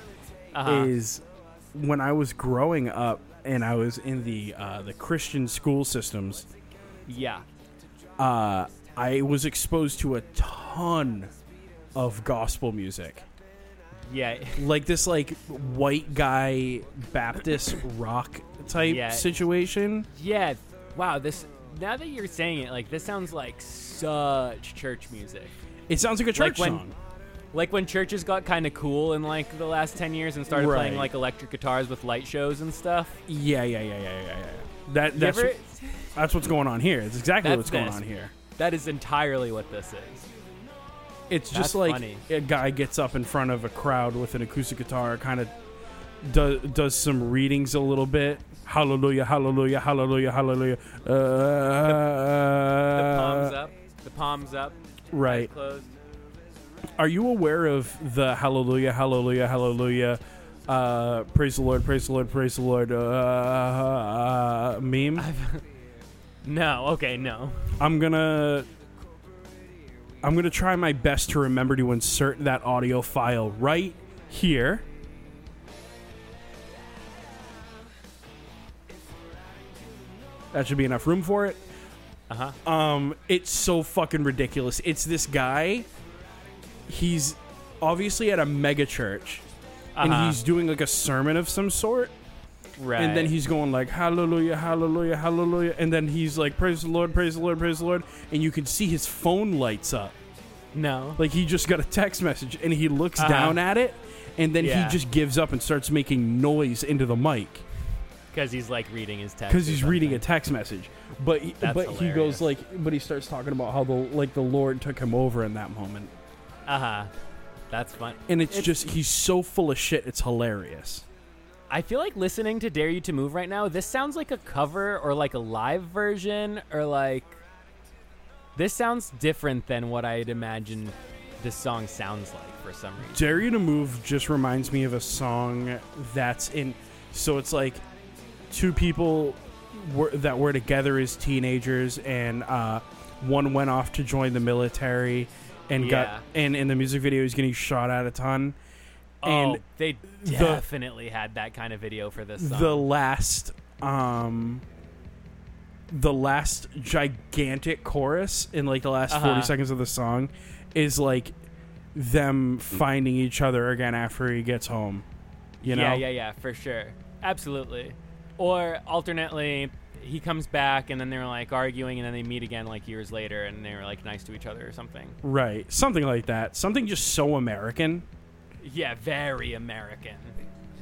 Uh-huh. 0.55 0.85
is 0.87 1.21
when 1.75 2.01
I 2.01 2.13
was 2.13 2.33
growing 2.33 2.89
up 2.89 3.21
and 3.45 3.65
I 3.65 3.75
was 3.75 3.99
in 3.99 4.23
the 4.25 4.55
uh, 4.57 4.83
the 4.83 4.93
Christian 4.93 5.49
school 5.49 5.85
systems. 5.85 6.47
Yeah. 7.09 7.41
uh, 8.19 8.67
I 8.97 9.23
was 9.23 9.47
exposed 9.47 10.01
to 10.01 10.17
a 10.17 10.21
ton 10.35 11.29
of 11.97 12.23
gospel 12.25 12.73
music. 12.73 13.23
Yeah. 14.13 14.37
Like 14.61 14.85
this 14.85 15.07
like 15.07 15.31
white 15.49 16.13
guy 16.15 16.83
Baptist 17.13 17.75
rock 17.97 18.41
type 18.69 18.95
Yeah. 18.95 19.09
situation. 19.11 20.07
Yeah. 20.21 20.55
Wow. 20.97 21.19
This. 21.19 21.47
Now 21.81 21.97
that 21.97 22.09
you're 22.09 22.27
saying 22.27 22.59
it, 22.61 22.71
like 22.71 22.91
this 22.91 23.03
sounds 23.03 23.33
like 23.33 23.55
such 23.61 24.75
church 24.75 25.09
music. 25.11 25.49
It 25.89 25.99
sounds 26.01 26.21
like 26.21 26.29
a 26.29 26.33
church 26.33 26.59
Like 26.59 26.71
when- 26.71 26.79
song. 26.81 26.95
Like 27.55 27.73
when 27.73 27.85
churches 27.87 28.25
got 28.25 28.45
kind 28.47 28.67
of 28.67 28.73
cool 28.75 29.13
in 29.13 29.23
like 29.23 29.59
the 29.59 29.67
last 29.67 29.97
ten 29.97 30.15
years 30.15 30.37
and 30.37 30.47
started 30.47 30.67
playing 30.69 30.97
like 30.97 31.13
electric 31.15 31.51
guitars 31.51 31.89
with 31.89 32.03
light 32.05 32.27
shows 32.27 32.61
and 32.63 32.73
stuff. 32.73 33.15
Yeah, 33.29 33.63
yeah, 33.63 33.81
yeah, 33.83 33.99
yeah, 33.99 34.03
yeah, 34.03 34.23
yeah. 34.39 34.47
That 34.95 35.15
You 35.15 35.21
that's 35.21 35.39
ever- 35.39 35.53
that's 36.15 36.35
what's 36.35 36.47
going 36.47 36.67
on 36.67 36.81
here. 36.81 37.01
It's 37.01 37.19
exactly 37.19 37.51
That's 37.51 37.59
what's 37.59 37.71
going 37.71 37.87
this. 37.87 37.97
on 37.97 38.03
here. 38.03 38.31
that 38.59 38.75
is 38.75 38.87
entirely 38.89 39.51
what 39.53 39.71
this 39.71 39.89
is. 39.93 40.27
It's 41.31 41.51
That's 41.51 41.63
just 41.63 41.75
like 41.75 41.93
funny. 41.93 42.17
a 42.31 42.41
guy 42.41 42.71
gets 42.71 42.99
up 42.99 43.15
in 43.15 43.25
front 43.25 43.51
of 43.51 43.65
a 43.65 43.69
crowd 43.71 44.15
with 44.15 44.35
an 44.35 44.43
acoustic 44.43 44.77
guitar, 44.79 45.17
kind 45.17 45.41
of 45.41 45.49
does 46.33 46.61
does 46.73 46.95
some 46.95 47.31
readings 47.31 47.75
a 47.75 47.81
little 47.81 48.07
bit. 48.07 48.39
Hallelujah, 48.65 49.25
hallelujah, 49.25 49.81
hallelujah, 49.81 50.31
hallelujah. 50.33 50.79
Uh, 51.07 52.97
The 52.97 53.17
palms 53.19 53.53
up. 53.55 53.71
The 54.05 54.11
palms 54.11 54.55
up. 54.55 54.73
Right. 55.13 55.51
Closed. 55.53 55.85
Are 56.99 57.09
you 57.09 57.29
aware 57.29 57.67
of 57.67 58.15
the 58.15 58.35
Hallelujah, 58.35 58.93
Hallelujah, 58.93 59.49
Hallelujah, 59.49 60.19
uh, 60.69 61.25
praise 61.35 61.57
the 61.57 61.63
Lord, 61.63 61.85
praise 61.85 62.07
the 62.07 62.13
Lord, 62.13 62.31
praise 62.31 62.57
the 62.57 62.63
Lord 62.63 62.93
uh, 62.93 62.97
uh, 64.77 64.81
meme? 64.81 65.21
No. 66.47 66.87
Okay. 66.89 67.17
No. 67.17 67.53
I'm 67.81 67.99
gonna. 67.99 68.65
I'm 70.25 70.35
gonna 70.35 70.51
try 70.51 70.77
my 70.77 70.93
best 70.93 71.31
to 71.31 71.41
remember 71.41 71.77
to 71.77 71.93
insert 71.93 72.45
that 72.45 72.65
audio 72.65 73.03
file 73.03 73.51
right 73.51 73.95
here. 74.29 74.83
That 80.53 80.67
should 80.67 80.77
be 80.77 80.85
enough 80.85 81.07
room 81.07 81.23
for 81.23 81.47
it. 81.47 81.57
Uh 82.31 82.53
huh. 82.67 82.71
Um, 82.71 83.15
it's 83.29 83.51
so 83.51 83.83
fucking 83.83 84.23
ridiculous. 84.23 84.81
It's 84.85 85.05
this 85.05 85.27
guy. 85.27 85.85
He's 86.93 87.35
obviously 87.81 88.31
at 88.31 88.39
a 88.39 88.45
mega 88.47 88.85
church, 88.87 89.41
and 89.97 90.13
Uh-huh. 90.13 90.27
he's 90.27 90.43
doing 90.43 90.67
like 90.67 90.81
a 90.81 90.87
sermon 90.87 91.37
of 91.37 91.49
some 91.49 91.71
sort. 91.71 92.11
Right. 92.79 93.01
And 93.03 93.17
then 93.17 93.27
he's 93.27 93.47
going 93.47 93.71
like 93.73 93.89
hallelujah, 93.91 94.57
hallelujah, 94.57 95.17
hallelujah, 95.17 95.75
and 95.79 95.93
then 95.93 96.09
he's 96.09 96.37
like 96.39 96.57
praise 96.57 96.83
the 96.83 96.89
Lord, 96.89 97.13
praise 97.15 97.35
the 97.35 97.41
Lord, 97.41 97.59
praise 97.59 97.79
the 97.81 97.85
Lord, 97.87 98.03
and 98.31 98.43
you 98.43 98.51
can 98.51 98.67
see 98.67 98.87
his 98.87 99.07
phone 99.07 99.53
lights 99.59 99.93
up. 99.93 100.13
no. 100.75 101.15
Like 101.19 101.33
he 101.33 101.45
just 101.45 101.69
got 101.69 101.81
a 101.81 101.85
text 101.85 102.23
message, 102.23 102.59
and 102.63 102.73
he 102.73 102.89
looks 102.89 103.21
Uh-huh. 103.21 103.29
down 103.29 103.59
at 103.59 103.77
it, 103.79 103.93
and 104.39 104.55
then 104.55 104.65
Yeah. 104.65 104.85
he 104.85 104.91
just 104.91 105.11
gives 105.11 105.37
up 105.39 105.53
and 105.53 105.61
starts 105.63 105.91
making 105.91 106.41
noise 106.41 106.83
into 106.83 107.05
the 107.05 107.17
mic 107.17 107.49
Because 108.33 108.51
he's 108.53 108.71
like 108.71 108.87
reading 108.93 109.19
his 109.19 109.35
text. 109.35 109.53
because 109.53 109.69
or 109.69 109.71
he's 109.73 109.85
reading 109.85 110.11
a 110.11 110.13
something. 110.15 110.27
text 110.27 110.51
message. 110.51 110.89
But 111.23 111.43
he, 111.43 111.55
That's 111.61 111.75
but 111.75 111.89
he 111.89 111.95
hilarious. 112.07 112.17
goes 112.17 112.41
like, 112.41 112.59
but 112.83 112.95
he 112.95 112.99
starts 112.99 113.27
talking 113.27 113.53
about 113.53 113.75
how 113.75 113.85
the 113.85 113.93
like 113.93 114.33
the 114.33 114.41
Lord 114.43 114.81
took 114.81 114.99
him 114.99 115.15
over 115.15 115.45
in 115.45 115.53
that 115.55 115.71
moment. 115.75 116.09
Uh 116.67 116.79
huh. 116.79 117.05
That's 117.71 117.95
fun. 117.95 118.15
and 118.29 118.43
it's, 118.43 118.53
It's- 118.59 118.65
just 118.65 118.91
he's 118.91 119.09
so 119.09 119.43
full 119.43 119.71
of 119.71 119.79
shit. 119.79 120.07
It's 120.07 120.21
hilarious. 120.21 121.05
I 121.71 121.81
feel 121.81 121.99
like 121.99 122.15
listening 122.17 122.61
to 122.61 122.69
Dare 122.69 122.91
You 122.91 123.01
to 123.01 123.15
Move 123.15 123.35
right 123.35 123.49
now, 123.49 123.67
this 123.69 123.87
sounds 123.87 124.15
like 124.15 124.31
a 124.31 124.37
cover 124.37 124.99
or 124.99 125.15
like 125.15 125.33
a 125.35 125.39
live 125.39 125.83
version 125.85 126.61
or 126.73 126.85
like. 126.85 127.25
This 128.59 128.75
sounds 128.75 129.11
different 129.19 129.67
than 129.67 129.89
what 129.89 130.05
I'd 130.05 130.29
imagined 130.29 130.93
this 131.43 131.55
song 131.55 131.87
sounds 131.87 132.33
like 132.35 132.63
for 132.63 132.75
some 132.75 132.95
reason. 132.99 133.15
Dare 133.17 133.41
You 133.41 133.51
to 133.53 133.59
Move 133.59 133.99
just 134.05 134.29
reminds 134.29 134.71
me 134.71 134.85
of 134.85 134.93
a 134.93 135.01
song 135.01 135.79
that's 136.13 136.51
in. 136.51 136.75
So 137.13 137.39
it's 137.39 137.55
like 137.55 137.73
two 138.53 138.73
people 138.75 139.35
were, 139.95 140.11
that 140.11 140.39
were 140.39 140.53
together 140.53 140.99
as 140.99 141.17
teenagers, 141.17 141.97
and 141.99 142.43
uh, 142.43 142.81
one 143.23 143.55
went 143.55 143.71
off 143.71 143.93
to 143.93 144.05
join 144.05 144.35
the 144.35 144.41
military, 144.41 145.27
and 145.71 145.85
Yeah. 145.85 145.91
got 145.91 146.23
and 146.35 146.55
in 146.57 146.69
the 146.69 146.75
music 146.77 147.03
video 147.03 147.23
he's 147.23 147.35
getting 147.35 147.53
shot 147.53 147.91
at 147.91 148.07
a 148.07 148.11
ton. 148.11 148.55
oh, 149.23 149.31
And 149.53 149.59
they 149.79 149.97
the- 150.25 150.31
definitely 150.33 151.09
had 151.09 151.35
that 151.37 151.55
kind 151.55 151.73
of 151.73 151.81
video 151.81 152.11
for 152.11 152.25
this 152.25 152.49
song. 152.49 152.61
the 152.61 152.77
last 152.77 153.53
um 153.81 154.61
the 155.93 156.13
last 156.13 156.69
gigantic 156.81 157.85
chorus 157.85 158.49
in 158.53 158.65
like 158.67 158.83
the 158.83 158.91
last 158.91 159.15
Uh-huh. 159.15 159.27
40 159.35 159.43
seconds 159.43 159.71
of 159.71 159.79
the 159.79 159.87
song 159.87 160.31
is 160.75 160.99
like 160.99 161.33
them 161.95 162.59
finding 162.59 163.15
each 163.17 163.43
other 163.43 163.69
again 163.71 163.95
after 163.95 164.33
he 164.33 164.43
gets 164.43 164.67
home 164.69 165.03
you 165.63 165.77
know 165.77 165.83
Yeah, 165.83 165.95
yeah, 165.95 166.09
yeah, 166.09 166.33
for 166.41 166.55
sure. 166.55 166.85
Absolutely. 167.23 167.93
Or 168.39 168.81
alternately, 168.87 169.71
he 170.03 170.21
comes 170.21 170.47
back 170.47 170.91
and 170.91 171.01
then 171.01 171.09
they're 171.11 171.27
like 171.27 171.53
arguing 171.53 171.99
and 171.99 172.07
then 172.07 172.13
they 172.13 172.23
meet 172.23 172.43
again 172.43 172.67
like 172.67 172.87
years 172.89 173.11
later 173.13 173.45
and 173.45 173.65
they're 173.65 173.85
like 173.85 174.05
nice 174.05 174.23
to 174.25 174.35
each 174.35 174.47
other 174.47 174.67
or 174.67 174.73
something. 174.73 175.09
right 175.23 175.71
something 175.73 176.05
like 176.05 176.27
that 176.27 176.57
something 176.57 176.87
just 176.87 177.09
so 177.15 177.37
american 177.37 178.03
Yeah, 178.73 178.95
very 179.03 179.55
American. 179.55 180.15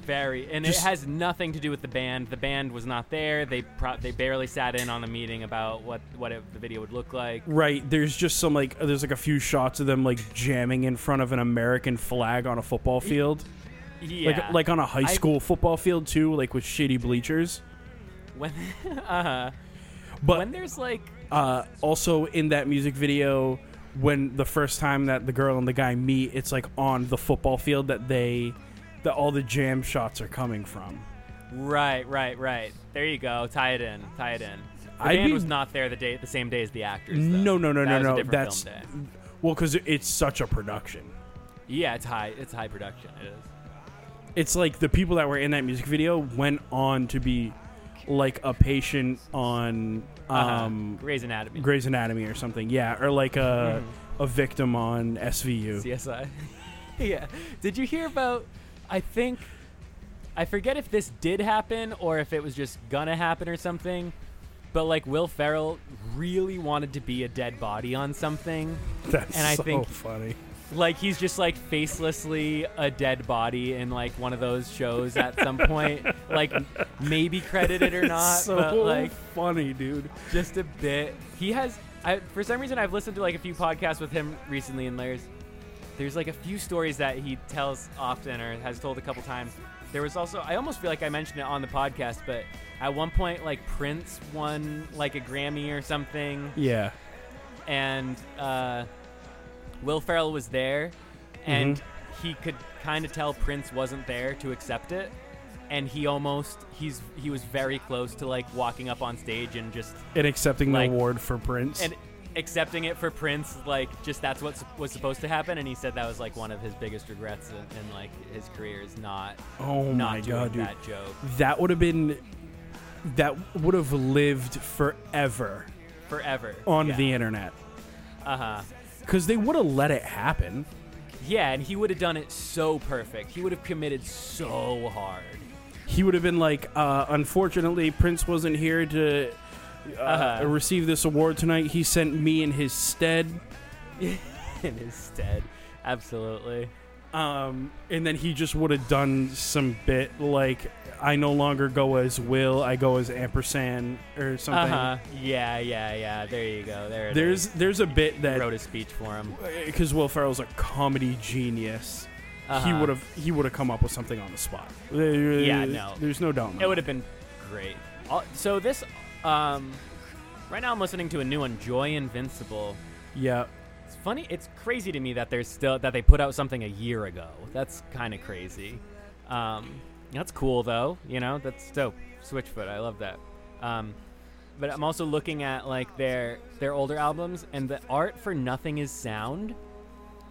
Very, 0.07 0.51
and 0.51 0.65
Just- 0.65 0.81
it 0.81 0.89
has 0.89 1.07
nothing 1.07 1.53
to 1.53 1.61
do 1.61 1.71
with 1.71 1.83
the 1.83 1.89
band. 1.89 2.29
The 2.31 2.37
band 2.37 2.73
was 2.73 2.85
not 2.85 3.11
there. 3.11 3.45
They 3.47 3.63
pro- 3.63 3.97
they 3.97 4.11
barely 4.11 4.47
sat 4.47 4.75
in 4.75 4.89
on 4.91 5.03
the 5.03 5.07
meeting 5.07 5.45
about 5.45 5.83
what 5.83 6.01
what 6.17 6.33
it, 6.33 6.43
the 6.53 6.59
video 6.59 6.81
would 6.81 6.93
look 6.93 7.13
like. 7.13 7.43
right 7.47 7.89
there's 7.89 8.17
just 8.17 8.39
some 8.39 8.53
like 8.55 8.79
there's 8.79 9.03
like 9.03 9.13
a 9.13 9.17
few 9.17 9.39
shots 9.39 9.79
of 9.79 9.87
them 9.87 10.03
like 10.03 10.19
jamming 10.35 10.85
in 10.85 10.97
front 10.97 11.23
of 11.23 11.33
an 11.33 11.39
american 11.39 11.97
flag 11.97 12.47
on 12.47 12.59
a 12.59 12.63
football 12.63 13.01
field 13.01 13.45
Yeah, 14.03 14.31
like 14.31 14.53
like 14.53 14.69
on 14.69 14.79
a 14.79 14.87
high 14.87 15.01
I- 15.07 15.15
school 15.15 15.39
football 15.39 15.77
field 15.77 16.07
too 16.07 16.35
like 16.35 16.55
with 16.55 16.65
shitty 16.65 17.01
bleachers 17.01 17.61
when 18.41 18.53
uh 19.09 19.51
but 20.23 20.39
when 20.39 20.51
there's 20.53 20.77
like 20.77 21.01
uh, 21.31 21.63
also 21.81 22.25
in 22.27 22.49
that 22.49 22.67
music 22.67 22.95
video 22.95 23.59
when 24.01 24.37
the 24.37 24.45
first 24.45 24.81
time 24.81 25.07
that 25.07 25.27
the 25.27 25.33
girl 25.33 25.57
and 25.59 25.69
the 25.69 25.73
guy 25.73 25.95
meet 25.95 26.33
it's 26.35 26.51
like 26.51 26.67
on 26.77 27.07
the 27.07 27.17
football 27.17 27.57
field 27.57 27.87
that 27.89 28.09
they 28.09 28.53
that 29.05 29.13
all 29.15 29.31
the 29.31 29.43
jam 29.43 29.83
shots 29.83 30.21
are 30.21 30.29
coming 30.29 30.65
from 30.65 30.99
Right, 31.53 32.07
right, 32.09 32.39
right. 32.39 32.73
There 32.93 33.05
you 33.05 33.19
go. 33.19 33.49
Tie 33.49 33.73
it 33.73 33.81
in. 33.81 34.01
Tie 34.17 34.35
it 34.35 34.41
in. 34.41 34.57
The 34.99 35.03
I'd 35.05 35.17
band 35.17 35.27
be- 35.31 35.33
was 35.33 35.45
not 35.45 35.73
there 35.73 35.89
the 35.89 35.97
day, 35.97 36.17
the 36.17 36.27
same 36.29 36.49
day 36.49 36.63
as 36.63 36.71
the 36.71 36.85
actors. 36.85 37.17
Though. 37.19 37.23
no 37.23 37.59
no 37.59 37.73
no 37.73 37.85
That 37.85 38.03
no 38.03 38.17
no 38.19 38.23
that's 38.23 38.65
well 39.43 39.55
because 39.57 39.75
it's 39.75 40.07
such 40.07 40.41
a 40.41 40.47
production 40.47 41.03
Yeah, 41.67 41.95
it's 41.97 42.05
high. 42.05 42.35
It's 42.39 42.53
high 42.53 42.69
production. 42.69 43.11
It 43.21 43.27
is. 43.29 43.35
it's 44.37 44.55
like 44.55 44.79
the 44.79 44.89
people 44.89 45.17
that 45.17 45.29
were 45.29 45.39
in 45.39 45.51
that 45.51 45.65
music 45.65 45.87
video 45.87 46.19
went 46.19 46.63
on 46.71 47.09
to 47.09 47.19
be 47.19 47.53
like 48.11 48.41
a 48.43 48.53
patient 48.53 49.21
on 49.33 50.03
Uh-huh. 50.29 50.65
um 50.65 50.97
Grey's 51.01 51.23
Anatomy. 51.23 51.61
Grey's 51.61 51.87
Anatomy 51.87 52.25
or 52.25 52.35
something 52.35 52.69
yeah 52.71 53.01
or 53.01 53.11
like 53.11 53.37
a 53.37 53.83
Mm-hmm. 53.83 54.23
a 54.23 54.27
victim 54.27 54.77
on 54.77 55.17
SVU 55.17 55.83
CSI. 55.83 56.29
yeah. 56.99 57.27
Did 57.63 57.79
you 57.79 57.87
hear 57.87 58.07
about? 58.07 58.45
I 58.91 59.01
think 59.01 59.39
I 60.37 60.45
forget 60.45 60.77
if 60.77 60.91
this 60.91 61.11
did 61.21 61.41
happen 61.41 61.95
or 62.01 62.19
if 62.19 62.33
it 62.33 62.43
was 62.43 62.55
just 62.55 62.79
gonna 62.91 63.17
happen 63.17 63.49
or 63.49 63.57
something. 63.57 64.13
But 64.73 64.85
like 64.85 65.07
Will 65.07 65.27
Ferrell 65.29 65.79
really 66.15 66.59
wanted 66.59 66.93
to 66.95 67.01
be 67.01 67.25
a 67.25 67.29
dead 67.29 67.59
body 67.59 67.95
on 67.95 68.13
something. 68.15 68.77
that's 69.07 69.37
And 69.37 69.47
I 69.47 69.55
so 69.57 69.63
think- 69.63 69.87
funny 69.89 70.35
Like 70.73 70.99
he's 70.99 71.19
just 71.19 71.39
like 71.39 71.57
facelessly 71.71 72.67
a 72.77 72.91
dead 72.91 73.27
body 73.27 73.75
in 73.75 73.91
like 73.91 74.13
one 74.13 74.33
of 74.33 74.41
those 74.41 74.71
shows 74.71 75.17
at 75.17 75.39
some 75.41 75.59
point. 75.59 76.07
like 76.31 76.53
maybe 77.01 77.41
credited 77.41 77.93
or 77.95 78.07
not, 78.07 78.39
so 78.39 78.57
but 78.57 78.77
like 78.77 79.13
funny 79.35 79.73
dude 79.73 80.09
just 80.31 80.57
a 80.57 80.65
bit. 80.65 81.15
He 81.39 81.53
has, 81.53 81.79
I, 82.05 82.21
for 82.35 82.45
some 82.45 82.61
reason, 82.61 82.79
I've 82.79 82.93
listened 82.93 83.17
to 83.17 83.23
like 83.23 83.35
a 83.35 83.39
few 83.39 83.55
podcasts 83.55 84.01
with 84.01 84.13
him 84.13 84.37
recently, 84.49 84.87
and 84.87 84.99
there's, 84.99 85.23
there's 85.99 86.15
like 86.17 86.29
a 86.29 86.33
few 86.33 86.59
stories 86.59 86.97
that 86.99 87.19
he 87.19 87.37
tells 87.49 87.89
often 87.99 88.41
or 88.41 88.57
has 88.61 88.79
told 88.79 88.99
a 88.99 89.01
couple 89.01 89.23
times. 89.23 89.53
There 89.93 90.03
was 90.03 90.17
also, 90.17 90.39
I 90.39 90.55
almost 90.55 90.81
feel 90.81 90.89
like 90.89 91.03
I 91.03 91.09
mentioned 91.09 91.41
it 91.41 91.45
on 91.45 91.63
the 91.63 91.69
podcast, 91.69 92.19
but 92.27 92.45
at 92.81 92.95
one 92.95 93.11
point, 93.11 93.45
like 93.45 93.67
Prince 93.67 94.21
won 94.33 94.87
like 94.95 95.17
a 95.17 95.21
Grammy 95.21 95.77
or 95.77 95.83
something, 95.83 96.53
yeah 96.55 96.91
and 97.67 98.17
uh, 98.39 98.85
Will 99.83 100.01
Ferrell 100.01 100.33
was 100.33 100.49
there, 100.49 100.91
and 101.47 101.77
Mm-hmm. 101.77 102.27
he 102.29 102.35
could 102.35 102.57
kind 102.83 103.05
of 103.05 103.13
tell 103.13 103.35
Prince 103.35 103.73
wasn't 103.73 104.07
there 104.07 104.35
to 104.35 104.53
accept 104.53 104.93
it. 104.93 105.11
And 105.71 105.87
he 105.87 106.07
almost 106.07 106.59
he's 106.73 107.01
he 107.17 107.31
was 107.31 107.45
very 107.45 107.79
close 107.79 108.15
to 108.17 108.27
like 108.27 108.53
walking 108.55 108.89
up 108.89 109.03
on 109.03 109.17
stage 109.17 109.55
and 109.57 109.73
just 109.73 109.95
and 110.17 110.27
accepting 110.27 110.73
Like- 110.73 110.91
the 110.91 110.97
award 110.97 111.21
for 111.21 111.39
Prince. 111.39 111.81
and 111.83 111.95
accepting 112.37 112.85
it 112.85 112.97
for 112.97 113.11
Prince, 113.11 113.57
like 113.67 113.89
just 114.03 114.21
that's 114.23 114.43
what 114.43 114.61
was 114.79 114.91
supposed 114.93 115.21
to 115.21 115.29
happen, 115.29 115.59
and 115.59 115.67
he 115.69 115.75
said 115.77 115.95
that 115.95 116.07
was 116.09 116.19
like 116.21 116.37
one 116.37 116.51
of 116.51 116.61
his 116.61 116.75
biggest 116.75 117.09
regrets 117.09 117.51
in, 117.51 117.57
in 117.57 117.95
like 117.95 118.11
his 118.33 118.49
career 118.57 118.81
is 118.83 118.97
not 118.99 119.37
oh 119.61 119.93
not 119.93 120.13
my 120.13 120.21
doing 120.21 120.37
god, 120.39 120.53
dude, 120.53 120.63
that 120.65 120.83
joke 120.83 121.15
that 121.39 121.61
would 121.61 121.71
have 121.71 121.79
been 121.79 122.19
that 123.17 123.37
would 123.57 123.75
have 123.75 123.93
lived 123.93 124.55
forever 124.61 125.67
forever 126.09 126.55
on 126.67 126.89
yeah. 126.89 126.97
the 126.97 127.13
internet 127.13 127.53
uh 128.27 128.37
huh 128.37 128.63
because 129.11 129.27
they 129.27 129.37
would 129.37 129.57
have 129.57 129.67
let 129.67 129.91
it 129.91 130.03
happen. 130.05 130.65
yeah, 131.27 131.51
and 131.51 131.61
he 131.61 131.75
would 131.75 131.91
have 131.91 131.99
done 131.99 132.17
it 132.17 132.31
so 132.31 132.79
perfect. 132.79 133.33
He 133.33 133.43
would 133.43 133.51
have 133.51 133.65
committed 133.65 134.05
so 134.07 134.89
hard. 134.91 135.25
He 135.85 136.05
would 136.05 136.15
have 136.15 136.23
been 136.23 136.39
like, 136.39 136.71
uh, 136.77 137.07
unfortunately, 137.09 137.91
Prince 137.91 138.29
wasn't 138.29 138.55
here 138.57 138.87
to 138.87 139.33
uh, 139.99 140.01
Uh-huh. 140.01 140.47
receive 140.47 140.87
this 140.87 141.05
award 141.05 141.39
tonight. 141.39 141.67
He 141.73 141.83
sent 141.83 142.15
me 142.15 142.45
in 142.45 142.53
his 142.53 142.73
stead. 142.73 143.27
in 144.01 144.77
his 144.79 144.95
stead, 144.95 145.43
absolutely. 145.85 146.69
Um, 147.13 147.73
and 147.91 148.07
then 148.07 148.15
he 148.17 148.33
just 148.35 148.55
would 148.55 148.71
have 148.71 148.87
done 148.89 149.31
some 149.31 149.77
bit 149.85 150.21
like, 150.21 150.71
I 151.03 151.17
no 151.17 151.33
longer 151.33 151.69
go 151.69 151.97
as 151.97 152.21
Will, 152.21 152.63
I 152.63 152.77
go 152.77 152.99
as 152.99 153.11
ampersand 153.11 153.99
or 154.17 154.39
something. 154.39 154.73
Uh 154.73 154.97
huh. 154.97 155.11
Yeah, 155.21 155.59
yeah, 155.59 155.95
yeah. 155.95 156.27
There 156.27 156.45
you 156.47 156.63
go. 156.63 156.89
There. 156.89 157.09
it 157.09 157.15
There's 157.15 157.47
is. 157.47 157.53
there's 157.55 157.81
a 157.81 157.87
bit 157.87 158.15
He 158.15 158.21
that 158.21 158.39
wrote 158.39 158.53
a 158.55 158.59
speech 158.59 158.89
for 158.89 159.17
him. 159.17 159.35
because 159.67 159.93
Will 159.93 160.09
Ferrell's 160.09 160.41
a 160.41 160.45
comedy 160.57 161.17
genius. 161.21 162.07
He 162.47 162.53
Uh-huh. 162.57 162.79
would 162.81 162.89
have 162.89 163.03
he 163.17 163.31
would 163.33 163.45
have 163.45 163.55
come 163.55 163.71
up 163.71 163.83
with 163.83 163.93
something 163.93 164.19
on 164.21 164.31
the 164.33 164.39
spot. 164.39 164.69
Yeah, 164.93 165.65
no. 165.65 165.95
there's 166.01 166.21
no 166.21 166.33
doubt. 166.33 166.55
It 166.61 166.67
would 166.69 166.79
have 166.79 166.87
been 166.87 167.03
great. 167.51 167.77
So 168.35 168.59
this, 168.61 168.83
um, 169.25 169.71
right 170.51 170.61
now 170.61 170.73
I'm 170.73 170.81
listening 170.81 171.09
to 171.11 171.21
a 171.21 171.25
new 171.25 171.39
one, 171.41 171.59
Joy 171.61 171.95
Invincible. 171.95 172.77
Yeah, 173.15 173.45
funny. 174.03 174.27
It's 174.31 174.49
crazy 174.63 174.93
to 174.93 175.01
me 175.01 175.13
that 175.15 175.31
there's 175.31 175.49
still 175.49 175.79
that 175.79 175.93
they 175.93 176.03
put 176.03 176.21
out 176.21 176.35
something 176.35 176.63
a 176.65 176.69
year 176.69 177.07
ago. 177.07 177.29
That's 177.53 177.83
kind 177.93 178.15
of 178.15 178.21
crazy. 178.23 178.79
Um, 179.29 179.81
that's 180.13 180.33
cool 180.33 180.63
though. 180.63 180.99
You 181.09 181.21
know, 181.21 181.39
that's 181.39 181.71
dope. 181.71 181.95
Switchfoot. 182.23 182.69
I 182.69 182.79
love 182.81 182.99
that. 182.99 183.19
Um, 183.63 183.95
but 184.59 184.71
I'm 184.73 184.85
also 184.85 185.05
looking 185.05 185.43
at 185.43 185.67
like 185.69 185.97
their 185.97 186.39
their 186.59 186.73
older 186.73 186.97
albums, 186.97 187.47
and 187.53 187.69
the 187.69 187.81
art 187.89 188.19
for 188.19 188.35
Nothing 188.35 188.79
Is 188.79 188.91
Sound 188.91 189.55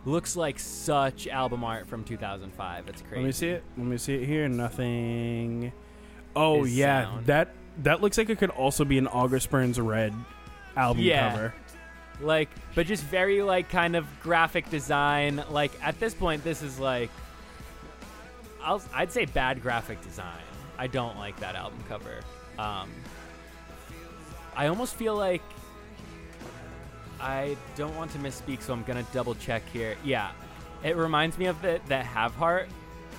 looks 0.06 0.36
like 0.36 0.58
such 0.60 1.28
album 1.28 1.64
art 1.64 1.88
from 1.88 2.04
2005. 2.04 2.88
It's 2.90 3.02
crazy. 3.02 3.16
let 3.16 3.26
me 3.26 3.32
see 3.32 3.50
it. 3.50 3.64
Let 3.78 3.86
me 3.88 3.98
see 3.98 4.16
it 4.16 4.26
here. 4.26 4.48
Nothing. 4.48 5.72
Oh 6.36 6.64
yeah, 6.66 7.06
sound. 7.06 7.26
that 7.26 7.56
that 7.84 8.02
looks 8.02 8.18
like 8.18 8.30
it 8.30 8.38
could 8.38 8.50
also 8.52 8.86
be 8.86 8.98
an 8.98 9.08
August 9.08 9.50
Burns 9.50 9.80
Red 9.80 10.14
album 10.76 11.04
Yeah. 11.04 11.32
cover. 11.32 11.54
Like 12.22 12.50
but 12.76 12.86
just 12.88 13.04
very 13.04 13.42
like 13.42 13.70
kind 13.70 13.96
of 13.96 14.06
graphic 14.22 14.70
design. 14.70 15.44
Like 15.50 15.72
at 15.82 16.00
this 16.00 16.14
point 16.14 16.44
this 16.44 16.62
is 16.62 16.80
like 16.80 17.10
I'll, 18.62 18.82
i'd 18.94 19.12
say 19.12 19.26
bad 19.26 19.62
graphic 19.62 20.02
design. 20.02 20.44
I 20.78 20.88
don't 20.88 21.18
like 21.18 21.40
that 21.40 21.56
album 21.56 21.80
cover. 21.88 22.20
Um, 22.58 22.90
i 24.56 24.68
almost 24.68 24.96
feel 24.96 25.16
like 25.16 25.42
i 27.22 27.56
don't 27.78 27.96
want 27.96 28.12
to 28.12 28.18
misspeak 28.18 28.62
so 28.62 28.74
i'm 28.74 28.84
gonna 28.84 29.06
double 29.14 29.36
check 29.36 29.64
here. 29.72 29.96
Yeah 30.04 30.32
it 30.84 30.96
reminds 30.96 31.38
me 31.38 31.46
of 31.46 31.62
the, 31.62 31.80
the 31.88 32.02
have 32.02 32.34
heart 32.36 32.68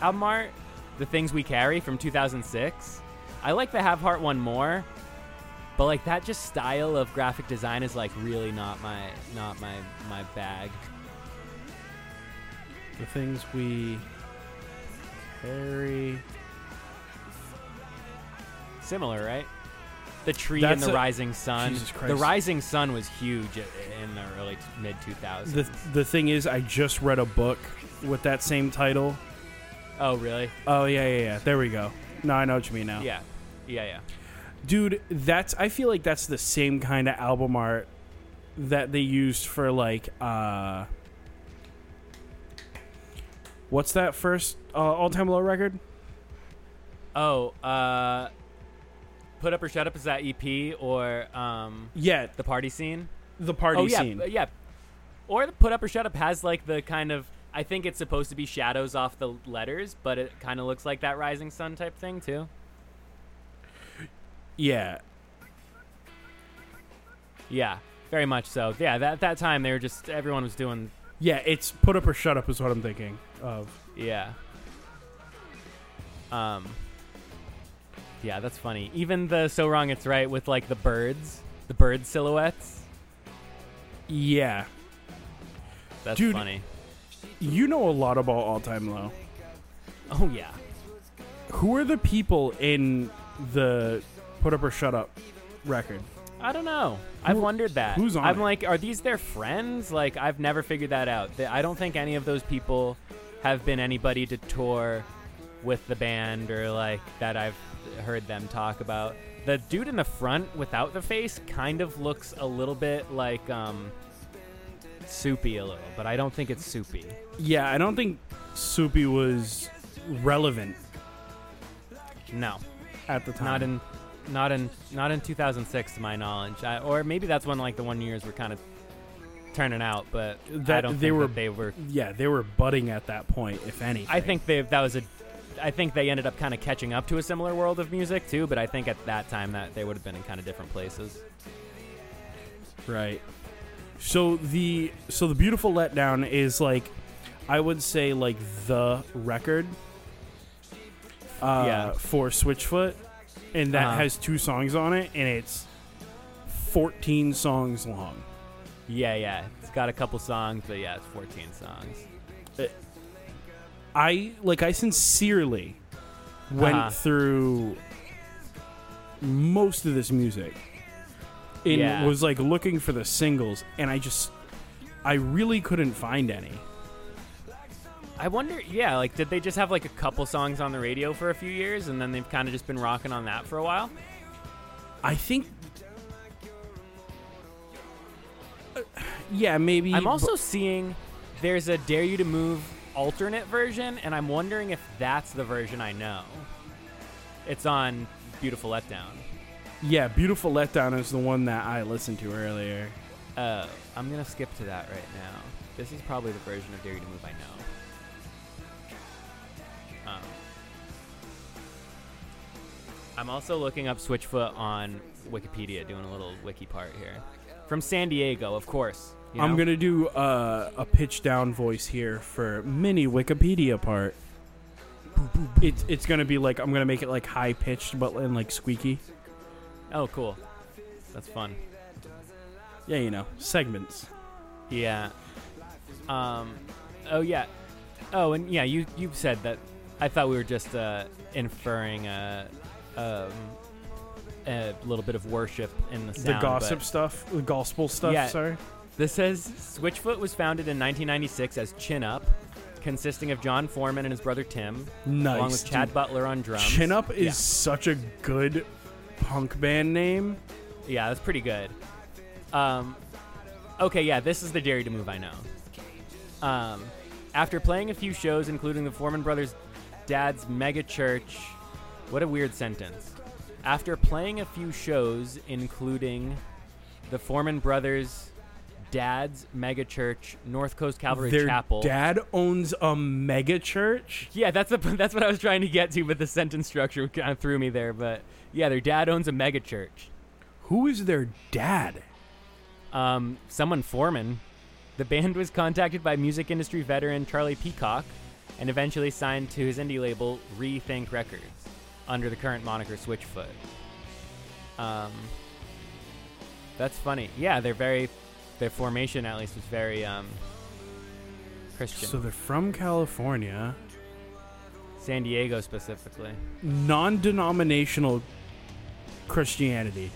album 0.01 0.23
art 0.23 0.51
the 0.99 1.07
things 1.07 1.33
we 1.33 1.43
carry 1.43 1.81
from 1.81 1.99
2006 1.99 3.01
i 3.43 3.53
like 3.53 3.71
the 3.71 3.81
have 3.81 4.01
heart 4.01 4.21
one 4.21 4.39
more 4.39 4.85
but 5.81 5.87
like 5.87 6.05
that 6.05 6.23
just 6.23 6.45
style 6.45 6.95
of 6.95 7.11
graphic 7.15 7.49
design 7.49 7.83
is 7.83 7.97
like 7.97 8.11
really 8.19 8.53
not 8.53 8.79
my 8.83 9.09
not 9.35 9.59
my 9.63 9.75
my 10.11 10.23
bag. 10.35 10.71
The 12.99 13.07
things 13.07 13.47
we 13.55 13.99
carry. 15.41 16.21
Similar, 18.83 19.25
right? 19.25 19.47
the 20.27 20.35
tree 20.35 20.61
That's 20.61 20.83
and 20.83 20.91
the 20.91 20.91
a- 20.91 20.95
rising 20.95 21.33
sun. 21.33 21.73
Jesus 21.73 21.93
The 21.93 22.15
rising 22.15 22.61
sun 22.61 22.93
was 22.93 23.09
huge 23.09 23.57
in 23.57 24.15
the 24.15 24.25
early 24.39 24.59
mid 24.83 24.97
2000s. 25.01 25.53
The 25.55 25.67
the 25.95 26.05
thing 26.05 26.29
is, 26.29 26.47
I 26.47 26.61
just 26.61 27.01
read 27.01 27.19
a 27.19 27.25
book 27.25 27.59
with 28.05 28.21
that 28.25 28.43
same 28.43 28.71
title. 28.71 29.17
oh, 29.99 30.19
really? 30.19 30.51
Oh 30.67 30.85
yeah, 30.85 31.09
yeah, 31.09 31.19
yeah. 31.21 31.39
There 31.39 31.57
we 31.57 31.71
go. 31.71 31.91
No, 32.23 32.35
I 32.35 32.45
know 32.45 32.57
what 32.57 32.69
you 32.69 32.75
mean 32.75 32.87
now. 32.87 33.01
Yeah. 33.01 33.21
Yeah, 33.67 33.87
yeah. 33.87 34.01
Dude. 34.67 35.01
That's 35.11 35.55
I 35.55 35.69
feel 35.69 35.89
like 35.89 36.03
that's 36.03 36.27
the 36.27 36.39
same 36.39 36.81
kind 36.81 37.09
of 37.09 37.17
album 37.17 37.57
art 37.57 37.89
that 38.59 38.93
they 38.93 39.01
used 39.01 39.47
for 39.47 39.71
like 39.73 40.09
uh, 40.21 40.85
what's 43.71 43.93
that 43.93 44.15
first 44.15 44.57
uh, 44.75 44.79
all 44.79 45.11
time 45.11 45.29
low 45.29 45.41
record? 45.41 45.79
Oh, 47.15 47.49
uh 47.63 48.29
Put 49.41 49.53
Up 49.55 49.63
or 49.63 49.69
Shut 49.69 49.87
Up 49.87 49.97
is 49.97 50.05
that 50.05 50.21
EP 50.25 50.77
or 50.81 51.27
um 51.37 51.91
Yeah, 51.95 52.27
the 52.37 52.45
party 52.45 52.69
scene? 52.69 53.09
the 53.39 53.55
party 53.55 53.81
oh 53.81 53.87
yeah, 53.87 53.99
scene. 54.01 54.23
yeah. 54.29 54.47
Or 55.27 55.47
the 55.47 55.53
Put 55.53 55.73
Up 55.73 55.83
or 55.83 55.89
Shut 55.89 56.07
Up 56.07 56.15
has 56.17 56.45
like 56.45 56.67
the 56.67 56.83
kind 56.83 57.11
of 57.11 57.27
I 57.53 57.63
think 57.65 57.85
it's 57.87 57.99
supposed 57.99 58.31
to 58.31 58.37
be 58.37 58.47
shadows 58.47 58.95
off 58.95 59.19
the 59.19 59.35
letters, 59.47 59.97
but 60.05 60.19
it 60.19 60.33
kind 60.41 60.61
of 60.61 60.67
looks 60.67 60.87
like 60.87 61.01
that 61.01 61.19
rising 61.19 61.51
sun 61.51 61.75
type 61.75 61.97
thing 61.97 62.21
too. 62.21 62.49
Yeah, 64.61 64.99
Yeah, 67.49 67.79
very 68.11 68.27
much 68.27 68.45
so. 68.45 68.75
Yeah, 68.79 68.99
that 68.99 69.21
that 69.21 69.39
time 69.39 69.63
they 69.63 69.71
were 69.73 69.79
just 69.79 70.11
everyone 70.11 70.43
was 70.43 70.55
doing 70.55 70.91
yeah. 71.19 71.41
It's 71.47 71.71
put 71.71 71.97
up 71.97 72.07
or 72.07 72.13
shut 72.13 72.37
up 72.37 72.49
is 72.51 72.61
what 72.61 72.71
I'm 72.71 72.83
thinking 72.83 73.19
of. 73.43 73.69
yeah. 73.97 74.33
Um 76.31 76.67
Yeah, 78.23 78.41
that's 78.41 78.59
funny. 78.59 78.91
Even 78.95 79.29
the 79.29 79.49
So 79.49 79.67
Wrong 79.67 79.89
It's 79.89 80.07
Right 80.07 80.29
with 80.29 80.47
like 80.47 80.69
the 80.69 80.75
birds, 80.75 81.41
the 81.69 81.75
bird 81.75 82.05
silhouettes. 82.07 82.83
Yeah, 84.09 84.67
That's 86.05 86.19
Dude. 86.19 86.35
funny. 86.35 86.61
you 87.39 87.67
know 87.67 87.89
a 87.89 87.93
lot 87.93 88.19
about 88.19 88.43
all 88.45 88.61
time 88.61 88.91
low. 88.91 89.11
Oh 90.11 90.29
yeah. 90.35 90.51
Who 91.53 91.77
are 91.77 91.85
the 91.85 91.97
people 91.99 92.53
in 92.61 93.11
the 93.55 94.03
put 94.41 94.55
up 94.55 94.63
or 94.63 94.71
shut 94.71 94.95
up 94.95 95.11
record? 95.65 96.01
I 96.41 96.53
don't 96.53 96.65
know. 96.65 96.99
I've 97.23 97.37
Who- 97.37 97.43
wondered 97.43 97.75
that. 97.75 97.97
who's 97.97 98.17
on 98.17 98.25
I'm 98.25 98.39
it? 98.41 98.43
like, 98.43 98.65
are 98.67 98.79
these 98.79 99.01
their 99.03 99.19
friends? 99.19 99.93
Like, 99.93 100.17
I've 100.17 100.41
never 100.41 100.63
figured 100.63 100.91
that 100.91 101.07
out. 101.09 101.37
Th- 101.37 101.49
I 101.49 101.61
don't 101.63 101.77
think 101.77 101.97
any 101.97 102.15
of 102.15 102.25
those 102.25 102.43
people 102.43 102.97
have 103.43 103.65
been 103.67 103.79
anybody 103.81 104.25
to 104.27 104.37
tour 104.39 105.05
with 105.63 105.87
the 105.87 105.97
band 105.97 106.51
or 106.51 106.71
like 106.73 107.01
that 107.19 107.37
I've 107.37 107.55
heard 108.07 108.27
them 108.27 108.49
talk 108.49 108.81
about. 108.81 109.15
The 109.45 109.59
dude 109.59 109.89
in 109.89 109.97
the 109.97 110.05
front 110.05 110.55
without 110.57 110.95
the 110.95 111.03
face 111.03 111.41
kind 111.47 111.81
of 111.83 112.01
looks 112.01 112.35
a 112.39 112.47
little 112.47 112.75
bit 112.75 113.11
like 113.13 113.49
um 113.51 113.91
soupy 115.07 115.57
a 115.59 115.65
little, 115.65 115.79
but 115.97 116.07
I 116.07 116.17
don't 116.17 116.33
think 116.33 116.49
it's 116.51 116.65
soupy. 116.65 117.05
Yeah, 117.39 117.71
I 117.71 117.77
don't 117.79 117.97
think 117.97 118.19
Soupy 118.55 119.07
was 119.07 119.69
relevant 120.23 120.77
No, 122.33 122.57
at 123.09 123.25
the 123.25 123.33
time. 123.33 123.45
not 123.45 123.63
in 123.63 123.81
not 124.31 124.53
in 124.53 124.71
not 124.93 125.11
in 125.11 125.21
2006 125.21 125.95
to 125.95 126.01
my 126.01 126.17
knowledge. 126.17 126.63
I, 126.65 126.79
or 126.79 127.05
maybe 127.05 127.27
that's 127.27 127.47
when 127.47 127.59
like 127.59 127.77
the 127.77 127.83
Wonder 127.85 128.05
Years 128.05 128.25
were 128.25 128.33
kind 128.33 128.53
of 128.53 128.59
turning 129.55 129.83
out, 129.83 130.07
but 130.13 130.39
I 130.53 130.57
That- 130.59 130.81
don't 130.83 130.95
they 131.01 131.09
think 131.09 131.19
were- 131.19 131.27
that 131.27 131.35
they 131.35 131.49
were 131.49 131.75
yeah, 131.89 132.13
they 132.13 132.27
were 132.29 132.43
budding 132.43 132.91
at 132.91 133.07
that 133.07 133.27
point, 133.29 133.61
if 133.67 133.83
anything. 133.83 134.09
I 134.15 134.21
think 134.21 134.47
they 134.47 134.61
that 134.63 134.81
was 134.81 134.97
a. 134.97 135.03
I 135.63 135.71
think 135.73 135.93
they 135.93 136.09
ended 136.09 136.27
up 136.27 136.39
kind 136.39 136.55
of 136.55 136.61
catching 136.61 136.95
up 136.95 137.07
to 137.09 137.19
a 137.19 137.23
similar 137.23 137.55
world 137.55 137.81
of 137.81 137.93
music 137.93 138.27
too, 138.29 138.47
but 138.47 138.57
I 138.57 138.67
think 138.67 138.89
at 138.89 138.97
that 139.07 139.29
time 139.29 139.53
that 139.53 139.75
they 139.75 139.85
would 139.85 139.97
have 139.97 140.05
been 140.05 140.17
in 140.17 140.23
kind 140.23 140.39
of 140.41 140.47
different 140.47 140.73
places. 140.73 141.19
right. 142.87 143.21
So 143.99 144.37
the 144.37 144.91
so 145.11 145.27
the 145.27 145.35
beautiful 145.35 145.73
letdown 145.73 146.27
is 146.27 146.61
like, 146.61 146.85
I 147.49 147.61
would 147.61 147.83
say 147.83 148.15
like 148.15 148.37
the 148.67 149.03
record. 149.15 149.67
Uh, 151.43 151.65
Yeah. 151.67 151.93
For 151.93 152.29
Switchfoot, 152.29 152.95
and 153.55 153.73
that 153.75 153.87
Uh-huh. 153.87 153.97
has 153.99 154.17
two 154.17 154.39
songs 154.39 154.75
on 154.75 154.93
it, 154.93 155.11
and 155.15 155.27
it's 155.29 155.67
fourteen 156.47 157.33
songs 157.33 157.87
long. 157.87 158.17
Yeah, 158.89 159.15
yeah, 159.15 159.45
it's 159.63 159.71
got 159.71 159.89
a 159.89 159.93
couple 159.93 160.19
songs, 160.19 160.65
but 160.67 160.79
yeah, 160.79 160.97
it's 160.97 161.07
14 161.07 161.53
songs. 161.53 161.97
I 163.95 164.33
like 164.43 164.63
I 164.63 164.73
sincerely 164.73 165.77
went 166.51 166.77
Uh-huh. 166.77 166.91
through 166.91 167.77
most 169.21 169.85
of 169.87 169.95
this 169.95 170.11
music 170.11 170.55
and 171.65 171.79
Yeah. 171.81 172.05
was 172.07 172.23
like 172.23 172.39
looking 172.39 172.79
for 172.79 172.93
the 172.93 173.05
singles 173.05 173.65
and 173.79 173.91
I 173.91 173.99
just 173.99 174.31
I 175.05 175.15
really 175.15 175.61
couldn't 175.61 175.93
find 175.95 176.31
any. 176.31 176.53
I 178.21 178.29
wonder, 178.29 178.61
yeah, 178.61 178.99
like 178.99 179.15
did 179.17 179.31
they 179.31 179.41
just 179.41 179.57
have 179.57 179.71
like 179.71 179.87
a 179.87 179.91
couple 179.91 180.27
songs 180.27 180.61
on 180.61 180.73
the 180.73 180.79
radio 180.79 181.15
for 181.15 181.31
a 181.31 181.35
few 181.35 181.51
years, 181.51 181.89
and 181.89 181.99
then 182.01 182.13
they've 182.13 182.29
kind 182.29 182.47
of 182.47 182.53
just 182.53 182.67
been 182.67 182.79
rocking 182.79 183.13
on 183.13 183.25
that 183.25 183.47
for 183.47 183.57
a 183.57 183.65
while? 183.65 183.89
I 185.03 185.15
think 185.15 185.47
Uh, 188.77 188.81
yeah, 189.33 189.57
maybe 189.59 189.95
I'm 189.95 190.05
but- 190.05 190.11
also 190.11 190.37
seeing 190.37 190.95
there's 191.43 191.69
a 191.69 191.79
Dare 191.79 192.05
You 192.05 192.17
to 192.19 192.25
Move 192.25 192.63
alternate 192.95 193.47
version, 193.47 193.99
and 193.99 194.15
I'm 194.15 194.29
wondering 194.29 194.71
if 194.71 194.81
that's 194.99 195.33
the 195.33 195.43
version 195.45 195.81
I 195.81 195.93
know. 195.93 196.21
It's 197.49 197.65
on 197.67 198.07
Beautiful 198.43 198.71
Letdown. 198.71 199.17
yeah, 199.83 200.09
Beautiful 200.09 200.53
Letdown 200.53 200.99
is 200.99 201.11
the 201.11 201.19
one 201.19 201.47
that 201.47 201.65
I 201.65 201.83
listened 201.83 202.19
to 202.21 202.33
earlier. 202.33 202.89
Uh, 203.37 203.67
I'm 203.97 204.11
gonna 204.11 204.25
skip 204.27 204.55
to 204.59 204.65
that 204.65 204.89
right 204.91 205.09
now. 205.15 205.41
This 205.79 205.91
is 205.91 206.03
probably 206.03 206.33
the 206.33 206.39
version 206.41 206.73
of 206.75 206.83
Dare 206.85 206.93
You 206.93 207.01
to 207.01 207.07
Move 207.07 207.25
I 207.25 207.31
know. 207.31 207.65
I'm 213.21 213.29
also 213.29 213.59
looking 213.59 213.87
up 213.87 213.99
Switchfoot 213.99 214.57
on 214.57 214.99
Wikipedia, 215.31 215.87
doing 215.87 216.07
a 216.07 216.11
little 216.11 216.33
wiki 216.43 216.65
part 216.65 216.93
here. 216.99 217.17
From 217.67 217.83
San 217.83 218.09
Diego, 218.09 218.55
of 218.55 218.65
course. 218.65 219.13
you 219.35 219.43
I'm 219.43 219.57
going 219.57 219.69
to 219.69 219.77
do 219.77 220.09
uh, 220.09 220.71
a 220.79 220.87
pitch 220.87 221.21
down 221.21 221.53
voice 221.53 221.87
here 221.87 222.21
for 222.21 222.63
mini 222.63 223.07
Wikipedia 223.07 223.81
part. 223.81 224.15
It's 225.61 225.85
it's 225.87 226.07
gonna 226.07 226.25
be 226.25 226.39
like 226.39 226.61
I'm 226.61 226.73
gonna 226.73 226.87
make 226.87 227.03
it 227.03 227.11
like 227.11 227.27
high 227.27 227.53
pitched 227.53 227.99
but 227.99 228.15
and 228.15 228.35
like 228.35 228.51
squeaky. 228.51 228.99
Oh, 229.93 230.07
cool. 230.07 230.39
That's 231.13 231.29
fun. 231.29 231.55
Yeah, 232.87 232.99
you 233.01 233.11
know 233.11 233.27
segments. 233.37 234.07
Yeah. 234.71 235.11
Um. 236.09 236.55
Oh 237.11 237.21
yeah. 237.21 237.45
Oh, 238.15 238.33
and 238.33 238.51
yeah, 238.51 238.63
you 238.63 238.87
you 238.97 239.11
said 239.13 239.43
that. 239.43 239.59
I 240.01 240.09
thought 240.09 240.31
we 240.31 240.37
were 240.37 240.45
just 240.45 240.75
uh, 240.75 241.05
inferring 241.35 242.07
a, 242.07 242.49
um, 242.97 243.31
a 244.47 244.75
little 244.85 245.05
bit 245.05 245.15
of 245.15 245.27
worship 245.27 245.71
in 245.93 246.07
the 246.07 246.15
sound. 246.15 246.27
the 246.27 246.41
gossip 246.41 246.83
stuff, 246.83 247.25
the 247.33 247.43
gospel 247.43 247.89
stuff. 247.89 248.13
Yeah. 248.13 248.27
Sorry. 248.29 248.57
This 248.97 249.13
says 249.13 249.47
Switchfoot 249.79 250.19
was 250.19 250.35
founded 250.35 250.65
in 250.69 250.79
1996 250.79 251.57
as 251.59 251.73
Chin 251.79 252.03
Up, 252.05 252.25
consisting 252.83 253.31
of 253.31 253.41
Jon 253.41 253.67
Foreman 253.69 254.05
and 254.05 254.13
his 254.13 254.21
brother 254.21 254.45
Tim, 254.45 254.87
Nice. 255.07 255.37
along 255.39 255.51
with 255.53 255.65
Chad 255.65 255.89
dude. 255.89 255.95
Butler 255.95 256.27
on 256.27 256.43
drums. 256.43 256.65
Chin 256.67 256.93
Up 256.93 257.11
is 257.11 257.25
Yeah. 257.27 257.33
such 257.33 257.87
a 257.87 257.95
good 258.23 258.67
punk 259.21 259.59
band 259.61 259.95
name. 259.95 260.37
Yeah, 260.87 261.09
that's 261.09 261.21
pretty 261.21 261.41
good. 261.41 261.71
Um, 262.53 262.97
okay, 263.81 264.03
yeah, 264.03 264.21
this 264.21 264.43
is 264.43 264.53
the 264.53 264.61
Dare 264.61 264.83
to 264.83 264.91
Move 264.91 265.09
I 265.09 265.19
know. 265.19 265.31
Um, 266.43 266.83
after 267.35 267.61
playing 267.61 267.91
a 267.91 267.95
few 267.95 268.13
shows, 268.13 268.49
including 268.49 268.85
the 268.85 268.91
Foreman 268.91 269.23
Brothers' 269.23 269.55
dad's 270.07 270.49
mega 270.49 270.83
church, 270.83 271.39
what 272.11 272.23
a 272.23 272.29
weird 272.29 272.55
sentence. 272.55 273.13
After 273.65 273.97
playing 273.97 274.41
a 274.41 274.45
few 274.45 274.73
shows, 274.73 275.39
including 275.49 276.37
the 277.11 277.19
Foreman 277.19 277.59
Brothers' 277.59 278.31
dad's 278.91 279.47
mega 279.55 279.85
church, 279.85 280.37
North 280.45 280.77
Coast 280.77 280.99
Calvary 280.99 281.31
Their 281.31 281.47
Chapel. 281.47 281.83
dad 281.83 282.19
owns 282.33 282.75
a 282.81 282.97
mega 282.97 283.59
church. 283.59 284.29
Yeah, 284.33 284.51
that's 284.51 284.71
the, 284.71 284.79
that's 284.97 285.15
what 285.15 285.23
I 285.23 285.29
was 285.29 285.39
trying 285.39 285.61
to 285.61 285.69
get 285.69 285.91
to, 285.93 286.05
but 286.05 286.19
the 286.19 286.27
sentence 286.27 286.67
structure 286.67 287.09
kind 287.09 287.31
of 287.31 287.39
threw 287.39 287.59
me 287.59 287.69
there. 287.69 287.93
But 287.93 288.23
yeah, 288.53 288.69
their 288.69 288.81
dad 288.81 289.09
owns 289.09 289.29
a 289.29 289.33
mega 289.33 289.61
church. 289.61 290.09
Who 290.65 290.87
is 290.87 291.05
their 291.05 291.29
dad? 291.51 292.03
um, 292.93 293.39
someone 293.49 293.83
Foreman. 293.83 294.41
The 294.97 295.05
band 295.05 295.37
was 295.37 295.51
contacted 295.51 296.03
by 296.03 296.17
music 296.17 296.51
industry 296.51 296.83
veteran 296.83 297.25
Charlie 297.25 297.55
Peacock 297.55 298.05
and 298.59 298.69
eventually 298.69 299.11
signed 299.11 299.51
to 299.51 299.61
his 299.65 299.79
indie 299.79 300.01
label 300.01 300.39
Rethink 300.59 301.13
Records 301.13 301.60
under 302.11 302.29
the 302.29 302.37
current 302.37 302.65
moniker 302.65 302.97
Switchfoot. 302.97 303.47
Um, 304.79 305.13
that's 306.77 306.99
funny. 306.99 307.31
Yeah, 307.39 307.61
they're 307.61 307.73
very, 307.73 308.09
their 308.59 308.71
formation 308.71 309.25
at 309.25 309.39
least 309.39 309.55
was 309.55 309.65
very 309.67 310.05
um, 310.05 310.27
Christian. 311.77 312.09
So 312.09 312.19
they're 312.19 312.33
from 312.33 312.73
California, 312.73 313.75
San 314.99 315.23
Diego 315.23 315.61
specifically. 315.61 316.33
non-denominational 316.63 318.23
Christianity. 319.29 320.11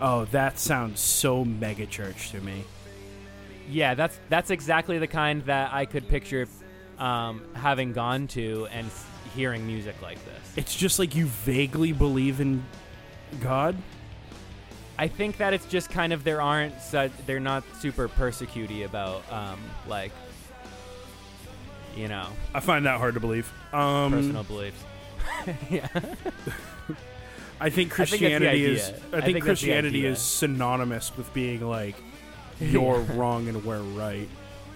Oh, 0.00 0.26
that 0.26 0.58
sounds 0.58 1.00
so 1.00 1.44
mega 1.44 1.86
church 1.86 2.30
to 2.30 2.40
me. 2.40 2.64
Yeah, 3.68 3.94
that's 3.94 4.18
that's 4.28 4.50
exactly 4.50 4.98
the 4.98 5.06
kind 5.06 5.44
that 5.44 5.72
I 5.72 5.84
could 5.84 6.08
picture 6.08 6.48
um, 6.98 7.42
having 7.54 7.92
gone 7.92 8.26
to 8.28 8.66
and 8.72 8.90
hearing 9.34 9.66
music 9.66 10.00
like 10.02 10.18
this. 10.24 10.52
It's 10.56 10.74
just 10.74 10.98
like 10.98 11.14
you 11.14 11.26
vaguely 11.26 11.92
believe 11.92 12.40
in 12.40 12.64
God. 13.40 13.76
I 14.98 15.08
think 15.08 15.38
that 15.38 15.54
it's 15.54 15.66
just 15.66 15.90
kind 15.90 16.12
of 16.12 16.24
there 16.24 16.42
aren't 16.42 16.80
su- 16.82 17.10
they're 17.26 17.40
not 17.40 17.64
super 17.78 18.08
persecuty 18.08 18.84
about 18.84 19.22
um, 19.32 19.58
like 19.88 20.12
you 21.96 22.06
know 22.08 22.28
I 22.54 22.60
find 22.60 22.84
that 22.86 22.98
hard 22.98 23.14
to 23.14 23.20
believe. 23.20 23.50
Um, 23.72 24.12
personal 24.12 24.44
beliefs. 24.44 24.82
yeah. 25.70 25.88
I 27.60 27.70
think 27.70 27.92
I 27.92 27.94
Christianity 27.94 28.64
is. 28.64 28.90
I 29.12 29.18
I 29.18 29.20
think, 29.20 29.34
think 29.36 29.44
Christianity 29.44 30.06
is 30.06 30.20
synonymous 30.20 31.16
with 31.16 31.32
being 31.32 31.66
like 31.66 31.94
you're 32.60 33.00
wrong 33.00 33.48
and 33.48 33.64
we're 33.64 33.80
right. 33.80 34.28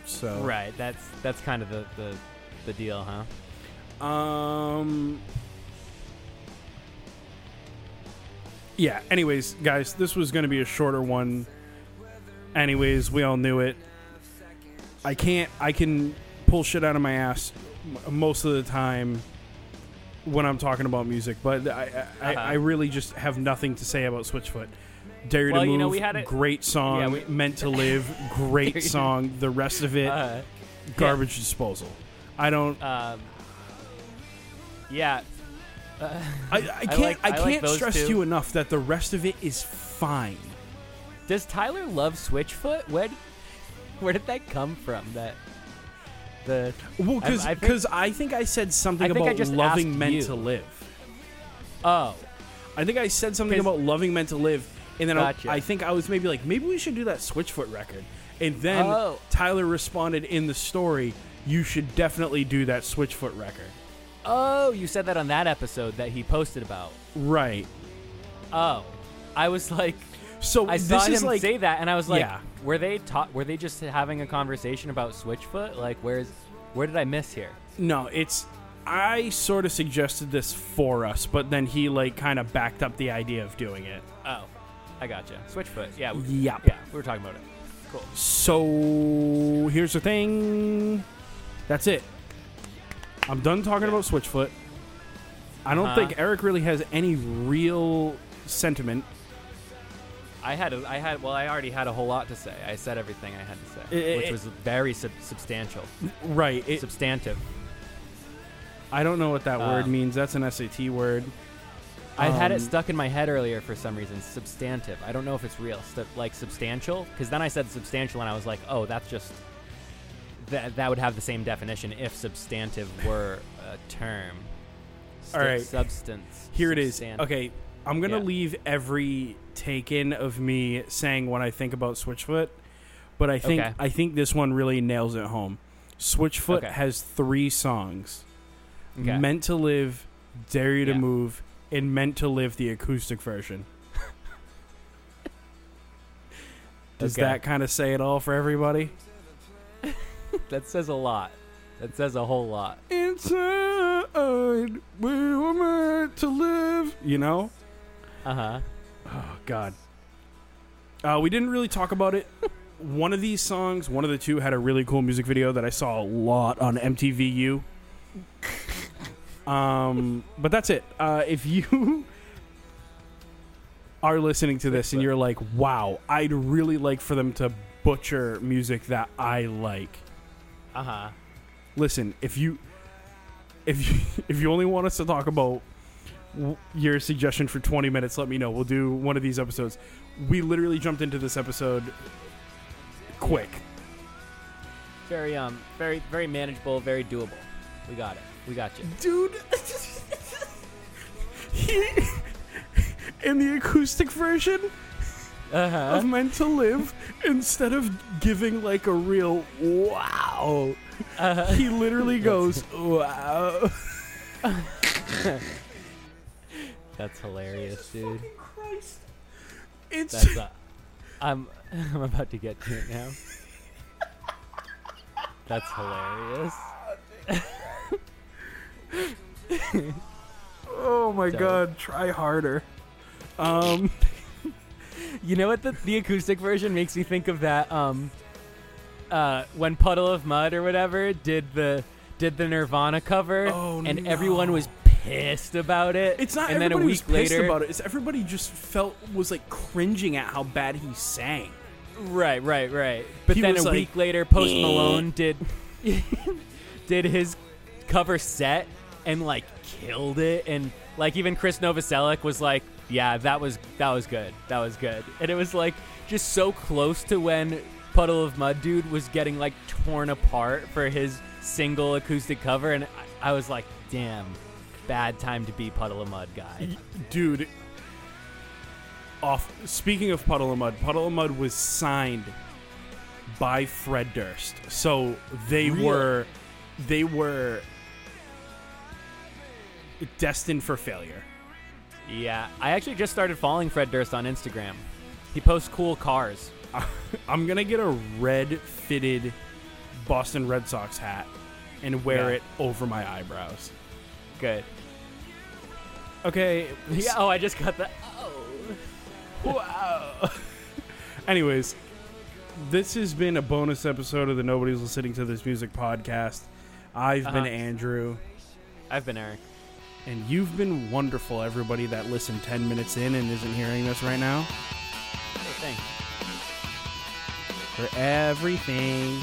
So 0.07 0.41
Right. 0.43 0.73
That's 0.77 1.07
that's 1.23 1.41
kind 1.43 1.63
of 1.63 1.71
the 1.71 1.85
the, 1.97 2.17
the 2.67 2.73
deal, 2.75 3.03
huh? 3.03 3.25
Um. 4.05 5.21
Yeah. 8.77 9.01
Anyways, 9.11 9.55
guys, 9.63 9.95
this 9.95 10.15
was 10.17 10.33
going 10.33 10.43
to 10.43 10.49
be 10.49 10.61
a 10.61 10.65
shorter 10.65 11.01
one. 11.03 11.47
Anyways, 12.55 13.11
we 13.11 13.23
all 13.23 13.37
knew 13.37 13.61
it. 13.61 13.77
I 15.05 15.15
can't. 15.15 15.51
I 15.61 15.73
can 15.73 16.15
pull 16.47 16.63
shit 16.63 16.85
out 16.85 16.97
of 16.97 17.03
my 17.03 17.13
ass 17.13 17.53
most 18.11 18.45
of 18.45 18.53
the 18.53 18.63
time 18.63 19.23
when 20.25 20.47
I'm 20.47 20.59
talking 20.59 20.87
about 20.87 21.07
music, 21.07 21.37
but 21.43 21.67
I 21.69 22.07
I, 22.21 22.35
Uh-huh. 22.35 22.41
I 22.41 22.53
really 22.55 22.89
just 22.89 23.13
have 23.15 23.39
nothing 23.39 23.75
to 23.77 23.85
say 23.85 24.05
about 24.05 24.25
Switchfoot. 24.25 24.69
Dare 25.29 25.51
Well, 25.53 25.63
to 25.63 25.67
you 25.67 25.73
move, 25.73 25.81
know, 25.81 25.89
we 25.89 26.01
had 26.01 26.17
it- 26.17 26.27
great 26.27 26.65
song. 26.65 27.01
Yeah, 27.01 27.09
we- 27.09 27.25
Meant 27.27 27.59
to 27.59 27.69
live, 27.85 28.11
great 28.35 28.83
song. 28.83 29.33
The 29.39 29.51
rest 29.51 29.83
of 29.83 29.97
it, 29.97 30.09
Uh, 30.09 30.41
garbage 30.97 31.37
disposal. 31.37 31.89
I 32.39 32.51
don't. 32.51 32.83
um, 32.83 33.21
yeah. 34.91 35.21
Uh, 36.01 36.11
I, 36.51 36.57
I 36.59 36.61
can't. 36.87 36.91
I, 37.01 37.03
like- 37.03 37.25
I 37.25 37.31
can't 37.31 37.63
those 37.63 37.77
stress 37.77 37.95
two. 37.95 38.09
you 38.09 38.23
enough 38.23 38.53
that 38.53 38.69
the 38.69 38.79
rest 38.79 39.15
of 39.15 39.25
it 39.25 39.37
is 39.41 39.63
fine. 39.63 40.37
Does 41.29 41.47
Tyler 41.47 41.87
love 41.87 42.15
Switchfoot? 42.15 42.89
Where, 42.89 43.09
where 44.01 44.13
did 44.13 44.27
that 44.27 44.49
come 44.51 44.75
from? 44.77 45.05
That 45.15 45.35
the 46.47 46.75
Well, 46.99 47.21
because 47.21 47.47
I- 47.47 47.53
I 47.53 47.55
think- 47.55 47.85
I 47.93 48.11
think 48.11 48.33
I 48.33 48.45
said 48.45 48.75
something 48.75 49.07
I 49.07 49.11
about 49.19 49.39
loving 49.49 49.97
men 49.99 50.13
you. 50.15 50.23
to 50.25 50.35
live. 50.35 50.65
oh 51.85 52.15
I 52.77 52.85
think 52.85 52.99
I 52.99 53.07
said 53.09 53.37
something 53.37 53.61
about 53.61 53.79
loving 53.79 54.13
Meant 54.13 54.31
to 54.31 54.37
Live, 54.37 54.69
and 54.99 55.09
then 55.09 55.15
Gotcha. 55.17 55.49
I, 55.49 55.55
I 55.55 55.61
think 55.61 55.85
I 55.85 55.93
was 55.93 56.09
maybe 56.09 56.27
like, 56.27 56.45
maybe 56.45 56.67
we 56.67 56.77
should 56.77 56.97
do 56.97 57.05
that 57.05 57.19
Switchfoot 57.19 57.73
record. 57.73 58.05
And 58.41 58.61
then 58.61 58.85
Oh. 58.85 59.21
Tyler 59.31 59.65
responded 59.65 60.25
in 60.25 60.49
the 60.49 60.55
story, 60.55 61.15
"You 61.47 61.63
should 61.63 61.95
definitely 61.95 62.43
do 62.43 62.65
that 62.65 62.83
Switchfoot 62.83 63.39
record." 63.39 63.71
Oh 64.27 64.73
you 64.73 64.87
said 64.87 65.07
that 65.07 65.17
on 65.17 65.29
that 65.29 65.47
episode 65.47 65.97
that 65.97 66.09
he 66.11 66.23
posted 66.23 66.63
about. 66.63 66.93
Right. 67.17 67.67
Oh, 68.53 68.85
I 69.37 69.49
was 69.49 69.71
like, 69.71 69.97
So 70.41 70.69
I 70.69 70.77
saw 70.77 70.99
this 70.99 71.07
him 71.09 71.15
is 71.15 71.23
like 71.25 71.41
say 71.41 71.57
that, 71.59 71.81
and 71.81 71.89
I 71.91 71.97
was 71.97 72.09
like, 72.09 72.21
Yeah. 72.21 72.39
were 72.63 72.79
they 72.79 72.99
ta- 72.99 73.29
Were 73.33 73.45
they 73.45 73.57
just 73.57 73.81
having 73.81 74.21
a 74.21 74.27
conversation 74.27 74.91
about 74.91 75.13
Switchfoot? 75.13 75.77
Like, 75.77 75.97
where's 76.03 76.31
where 76.75 76.87
did 76.87 76.97
I 76.97 77.05
miss 77.05 77.33
here? 77.33 77.51
no, 77.79 78.07
it's. 78.09 78.47
I 78.87 79.31
sort 79.31 79.65
of 79.65 79.73
suggested 79.73 80.31
this 80.31 80.53
for 80.53 81.07
us, 81.07 81.25
but 81.25 81.49
then 81.49 81.65
he 81.67 81.89
like 81.89 82.17
kind 82.17 82.39
of 82.39 82.53
backed 82.53 82.83
up 82.83 82.97
the 82.99 83.11
idea 83.13 83.43
of 83.43 83.57
doing 83.57 83.85
it. 83.85 84.03
Oh, 84.27 84.45
I 85.01 85.07
gotcha. 85.07 85.41
Switchfoot. 85.51 85.89
Yeah. 85.97 86.13
We, 86.13 86.23
Yep. 86.23 86.63
Yeah, 86.67 86.77
we 86.93 86.97
were 86.99 87.03
talking 87.03 87.23
about 87.23 87.35
it. 87.37 87.41
Cool. 87.91 88.03
So 88.15 89.69
here's 89.69 89.95
the 89.95 90.01
thing. 90.01 91.03
That's 91.67 91.87
it. 91.87 92.03
I'm 93.29 93.41
done 93.41 93.63
talking 93.63 93.89
about 93.89 94.03
Switchfoot. 94.05 94.51
I 95.65 95.75
don't 95.75 95.87
Uh-huh. 95.87 95.95
think 95.97 96.19
Eric 96.19 96.43
really 96.43 96.61
has 96.63 96.83
any 96.93 97.15
real 97.17 98.17
sentiment. 98.47 99.05
I 100.43 100.55
had 100.57 100.75
a, 100.75 100.87
I 100.87 100.99
had 100.99 101.23
well 101.23 101.33
I 101.33 101.49
already 101.49 101.71
had 101.71 101.87
a 101.87 101.93
whole 101.93 102.07
lot 102.07 102.29
to 102.29 102.37
say. 102.37 102.55
I 102.67 102.77
said 102.77 102.99
everything 102.99 103.33
I 103.35 103.39
had 103.43 103.57
to 103.65 103.71
say, 103.71 103.97
It- 103.97 104.05
it- 104.05 104.17
which 104.19 104.27
it- 104.27 104.33
was 104.33 104.45
very 104.63 104.93
sub- 104.93 105.11
substantial, 105.21 105.83
Right. 106.23 106.63
It, 106.69 106.81
substantive. 106.81 107.39
I 108.93 109.03
don't 109.03 109.19
know 109.19 109.31
what 109.31 109.45
that 109.45 109.59
word 109.59 109.85
Um, 109.85 109.93
means. 109.93 110.15
That's 110.15 110.35
an 110.35 110.45
SAT 110.45 110.91
word. 110.91 111.25
I 112.19 112.29
had 112.29 112.53
it 112.53 112.57
Um, 112.57 112.61
stuck 112.61 112.91
in 112.91 112.95
my 112.95 113.09
head 113.09 113.29
earlier 113.31 113.61
for 113.63 113.75
some 113.75 113.97
reason. 113.97 114.21
Substantive. 114.21 114.99
I 115.05 115.11
don't 115.13 115.25
know 115.25 115.35
if 115.35 115.43
it's 115.45 115.59
real. 115.59 115.81
Stu- 115.91 116.07
like 116.15 116.35
substantial, 116.35 117.07
because 117.13 117.31
then 117.31 117.41
I 117.43 117.49
said 117.49 117.69
substantial, 117.71 118.21
and 118.21 118.29
I 118.31 118.35
was 118.35 118.45
like, 118.47 118.61
oh, 118.69 118.85
that's 118.87 119.09
just 119.09 119.33
that 120.47 120.77
that 120.77 120.89
would 120.91 120.99
have 120.99 121.15
the 121.15 121.21
same 121.21 121.45
definition 121.45 121.93
if 121.93 122.15
substantive 122.15 122.89
were 123.05 123.39
a 123.69 123.77
term. 123.91 124.37
All 125.35 125.41
Stu- 125.41 125.61
Substance. 125.61 126.49
Here 126.53 126.73
it 126.73 126.79
is. 126.79 127.01
substan- 127.01 127.21
Okay. 127.21 127.51
I'm 127.87 128.01
going 128.01 128.13
to 128.13 128.19
Yeah. 128.19 128.23
leave 128.23 128.57
every 128.65 129.37
taken 129.55 130.13
of 130.13 130.41
me 130.41 130.85
saying 130.89 131.27
what 131.29 131.43
I 131.43 131.51
think 131.51 131.73
about 131.73 131.97
Switchfoot, 131.97 132.49
but 133.19 133.31
I 133.31 133.39
think 133.39 133.61
Okay. 133.61 133.75
I 133.79 133.89
think 133.89 134.15
this 134.15 134.35
one 134.35 134.53
really 134.55 134.81
nails 134.81 135.15
it 135.15 135.27
home. 135.27 135.59
Switchfoot 135.99 136.59
Okay. 136.59 136.71
has 136.71 137.03
3 137.03 137.51
songs. 137.51 138.25
Okay. 139.01 139.19
Meant 139.19 139.43
to 139.45 139.55
Live, 139.55 140.07
Dare 140.51 140.77
You 140.77 140.85
to 140.87 140.93
Yeah. 140.93 140.99
Move, 140.99 141.43
and 141.71 141.95
Meant 141.95 142.17
to 142.19 142.29
Live 142.29 142.57
the 142.57 142.71
acoustic 142.71 143.21
version. 143.21 143.65
Does 146.99 147.15
that 147.17 147.43
kind 147.43 147.63
of 147.63 147.71
say 147.71 147.93
it 147.95 148.01
all 148.01 148.21
for 148.21 148.35
everybody? 148.35 148.91
That 150.49 150.67
says 150.67 150.89
a 150.89 150.95
lot. 150.95 151.31
That 151.81 151.97
says 151.97 152.17
a 152.17 152.25
whole 152.25 152.47
lot. 152.47 152.79
Inside, 152.91 154.81
we 155.01 155.11
were 155.11 155.55
meant 155.55 156.17
to 156.19 156.29
live. 156.29 156.95
You 157.05 157.19
know? 157.19 157.51
Uh 158.25 158.35
huh. 158.35 158.61
Oh, 159.07 159.37
God. 159.47 159.75
Uh, 161.03 161.19
we 161.21 161.31
didn't 161.31 161.51
really 161.51 161.69
talk 161.69 161.93
about 161.93 162.15
it. 162.15 162.27
one 162.79 163.13
of 163.13 163.21
these 163.21 163.41
songs, 163.41 163.91
one 163.91 164.05
of 164.05 164.11
the 164.11 164.19
two, 164.19 164.41
had 164.41 164.53
a 164.53 164.59
really 164.59 164.85
cool 164.85 165.03
music 165.03 165.27
video 165.27 165.53
that 165.53 165.65
I 165.65 165.71
saw 165.71 166.01
a 166.01 166.05
lot 166.05 166.59
on 166.61 166.77
MTVU. 166.77 167.63
Um, 169.47 170.25
but 170.39 170.51
that's 170.51 170.71
it. 170.71 170.85
Uh, 170.99 171.23
if 171.27 171.45
you 171.45 172.05
are 174.03 174.19
listening 174.19 174.59
to 174.59 174.71
this 174.71 174.93
and 174.93 175.03
you're 175.03 175.17
like, 175.17 175.39
"Wow, 175.55 176.01
I'd 176.09 176.33
really 176.33 176.79
like 176.79 177.01
for 177.01 177.15
them 177.15 177.33
to 177.35 177.53
butcher 177.83 178.39
music 178.41 178.87
that 178.87 179.11
I 179.19 179.43
like," 179.43 179.99
Uh 180.75 180.83
huh. 180.83 181.09
listen. 181.77 182.15
If 182.21 182.37
you 182.37 182.59
if 183.67 183.91
you 183.91 184.01
if 184.29 184.41
you 184.41 184.53
only 184.53 184.65
want 184.65 184.87
us 184.87 184.97
to 184.99 185.05
talk 185.05 185.27
about 185.27 185.63
w- 186.37 186.57
your 186.75 187.01
suggestion 187.01 187.49
for 187.49 187.61
20 187.61 187.91
minutes, 187.91 188.19
let 188.19 188.29
me 188.29 188.39
know. 188.39 188.51
We'll 188.51 188.65
do 188.65 188.93
one 188.93 189.17
of 189.17 189.23
these 189.23 189.39
episodes. 189.39 189.79
We 190.29 190.43
literally 190.43 190.79
jumped 190.79 191.03
into 191.03 191.19
this 191.19 191.37
episode 191.37 191.83
quick. 193.21 193.49
Very 195.09 195.37
um, 195.37 195.61
very 195.79 196.03
very 196.11 196.27
manageable, 196.27 196.81
very 196.81 197.05
doable. 197.05 197.31
We 197.89 197.95
got 197.95 198.17
it. 198.17 198.23
We 198.49 198.55
got 198.55 198.73
you. 198.79 198.85
dude. 199.01 199.33
he, 201.53 201.87
in 203.23 203.39
the 203.39 203.57
acoustic 203.57 204.11
version 204.11 204.61
Uh 205.55 205.71
huh. 205.71 205.77
of 205.99 206.05
Meant 206.05 206.35
to 206.35 206.47
Live, 206.47 206.93
instead 207.25 207.73
of 207.73 208.21
giving 208.21 208.63
like 208.63 208.87
a 208.89 208.93
real 208.93 209.45
wow, 209.61 210.75
Uh-huh. 211.19 211.47
he 211.53 211.69
literally 211.69 212.19
goes 212.19 212.65
wow. 212.75 213.71
That's 216.97 217.21
hilarious, 217.21 217.89
dude. 217.91 218.21
Christ. 218.37 218.99
It's 219.91 220.13
That's 220.13 220.37
uh, 220.37 220.49
I'm 221.21 221.47
I'm 221.73 222.03
about 222.03 222.31
to 222.31 222.39
get 222.39 222.61
to 222.63 222.79
it 222.79 222.85
now. 222.91 223.09
That's 225.47 225.71
hilarious. 225.73 226.55
oh 230.71 231.13
my 231.13 231.31
god, 231.31 231.77
try 231.79 232.11
harder. 232.11 232.63
Um, 233.39 233.91
You 235.25 235.37
know 235.37 235.49
what 235.49 235.63
the 235.63 235.73
the 235.85 235.97
acoustic 235.97 236.39
version 236.39 236.75
makes 236.75 236.95
me 236.97 237.03
think 237.03 237.29
of 237.29 237.41
that 237.41 237.71
um 237.73 238.11
uh 239.11 239.45
when 239.57 239.75
Puddle 239.77 240.07
of 240.07 240.27
Mudd 240.27 240.53
or 240.55 240.63
whatever 240.63 241.13
did 241.13 241.53
the 241.55 241.83
did 242.19 242.37
the 242.37 242.47
Nirvana 242.47 243.01
cover 243.01 243.49
Oh, 243.53 243.83
and 243.85 244.07
everyone 244.07 244.53
was 244.53 244.69
pissed 244.85 245.55
about 245.55 245.97
it. 245.97 246.17
it's 246.21 246.35
not 246.37 246.51
and 246.51 246.61
then 246.61 246.73
a 246.73 246.77
week 246.79 246.99
pissed 247.07 247.09
later 247.11 247.45
about 247.45 247.63
it. 247.63 247.71
It's 247.71 247.81
everybody 247.81 248.23
just 248.23 248.51
felt 248.51 248.97
was 249.15 249.31
like 249.31 249.49
cringing 249.49 250.17
at 250.17 250.27
how 250.27 250.43
bad 250.45 250.77
he 250.77 250.93
sang. 250.95 251.51
Right, 252.01 252.43
right, 252.43 252.71
right. 252.73 253.07
But 253.27 253.37
He 253.37 253.43
then 253.43 253.57
a 253.57 253.63
like, 253.63 253.73
week 253.73 253.97
later 253.97 254.25
Post 254.25 254.53
"Eh." 254.53 254.63
Malone 254.63 255.11
did 255.11 255.37
did 256.87 257.05
his 257.05 257.37
cover 257.89 258.19
set 258.19 258.67
and 259.07 259.25
like 259.25 259.45
killed 259.63 260.19
it 260.19 260.45
and 260.49 260.71
like 260.97 261.17
even 261.17 261.37
Chris 261.37 261.59
Novoselic 261.61 262.23
was 262.23 262.41
like 262.41 262.63
Yeah, 262.89 263.17
that 263.19 263.41
was 263.41 263.59
that 263.79 263.91
was 263.91 264.07
good. 264.07 264.33
That 264.49 264.59
was 264.59 264.77
good. 264.77 265.05
And 265.21 265.31
it 265.31 265.35
was 265.35 265.55
like 265.55 265.75
just 266.07 266.33
so 266.33 266.53
close 266.53 267.03
to 267.05 267.19
when 267.19 267.61
Puddle 267.95 268.23
of 268.25 268.37
Mudd 268.39 268.61
Dude 268.61 268.91
was 268.91 269.09
getting 269.09 269.39
like 269.39 269.53
torn 269.69 270.11
apart 270.11 270.69
for 270.69 270.89
his 270.89 271.19
single 271.41 271.95
acoustic 271.95 272.41
cover 272.43 272.73
and 272.73 272.85
I, 273.23 273.31
I 273.31 273.33
was 273.33 273.49
like, 273.49 273.65
"Damn, 273.91 274.27
bad 274.87 275.19
time 275.19 275.47
to 275.47 275.53
be 275.53 275.71
Puddle 275.71 276.03
of 276.03 276.09
Mudd 276.11 276.29
guy." 276.37 276.77
Dude, 277.11 277.49
off 279.23 279.51
speaking 279.67 280.11
of 280.11 280.25
Puddle 280.27 280.53
of 280.53 280.59
Mudd, 280.59 280.79
Puddle 280.81 281.07
of 281.07 281.13
Mudd 281.13 281.39
was 281.39 281.55
signed 281.55 282.25
by 283.39 283.65
Fred 283.65 284.13
Durst. 284.15 284.57
So 284.69 285.17
they 285.49 285.71
Really? 285.71 285.85
were 285.85 286.27
they 286.87 287.05
were 287.05 287.61
destined 290.19 290.63
for 290.63 290.77
failure. 290.77 291.23
Yeah, 292.11 292.49
I 292.61 292.71
actually 292.71 292.97
just 292.97 293.13
started 293.13 293.39
following 293.39 293.71
Fred 293.71 293.91
Durst 293.91 294.13
on 294.15 294.25
Instagram. 294.25 294.75
He 295.33 295.41
posts 295.41 295.69
cool 295.69 295.97
cars. 295.97 296.51
I'm 297.29 297.47
gonna 297.47 297.65
get 297.65 297.81
a 297.81 297.97
red 298.19 298.61
fitted 298.61 299.33
Boston 300.07 300.47
Red 300.49 300.69
Sox 300.69 300.99
hat 300.99 301.27
and 301.83 302.05
wear 302.05 302.31
Yeah. 302.31 302.37
it 302.37 302.43
over 302.59 302.87
my 302.87 303.09
eyebrows. 303.11 303.71
Good. 304.41 304.65
Okay. 306.25 306.69
Yeah, 306.91 307.15
oh, 307.17 307.29
I 307.29 307.39
just 307.39 307.59
got 307.59 307.77
that. 307.79 307.91
Oh. 308.19 308.31
Wow. 309.45 310.31
Anyways, 311.29 311.75
this 312.71 312.95
has 312.95 313.13
been 313.13 313.37
a 313.37 313.43
bonus 313.43 313.85
episode 313.85 314.31
of 314.31 314.39
the 314.39 314.43
Nobody's 314.43 314.81
Listening 314.81 315.13
to 315.15 315.27
This 315.27 315.45
Music 315.45 315.71
podcast. 315.75 316.41
I've 316.95 317.25
been 317.25 317.37
Uh-huh. 317.37 317.45
Andrew, 317.47 318.17
I've 318.91 319.05
been 319.05 319.19
Eric. 319.19 319.39
And 320.07 320.25
you've 320.29 320.57
been 320.57 320.91
wonderful, 320.91 321.43
everybody 321.43 321.87
that 321.87 322.07
listened 322.07 322.43
10 322.43 322.69
minutes 322.69 322.97
in 322.97 323.15
and 323.15 323.31
isn't 323.31 323.55
hearing 323.55 323.85
this 323.85 324.03
right 324.03 324.19
now. 324.19 324.43
Hey, 324.43 325.75
thanks. 325.75 325.81
For 327.77 327.89
everything. 327.99 329.23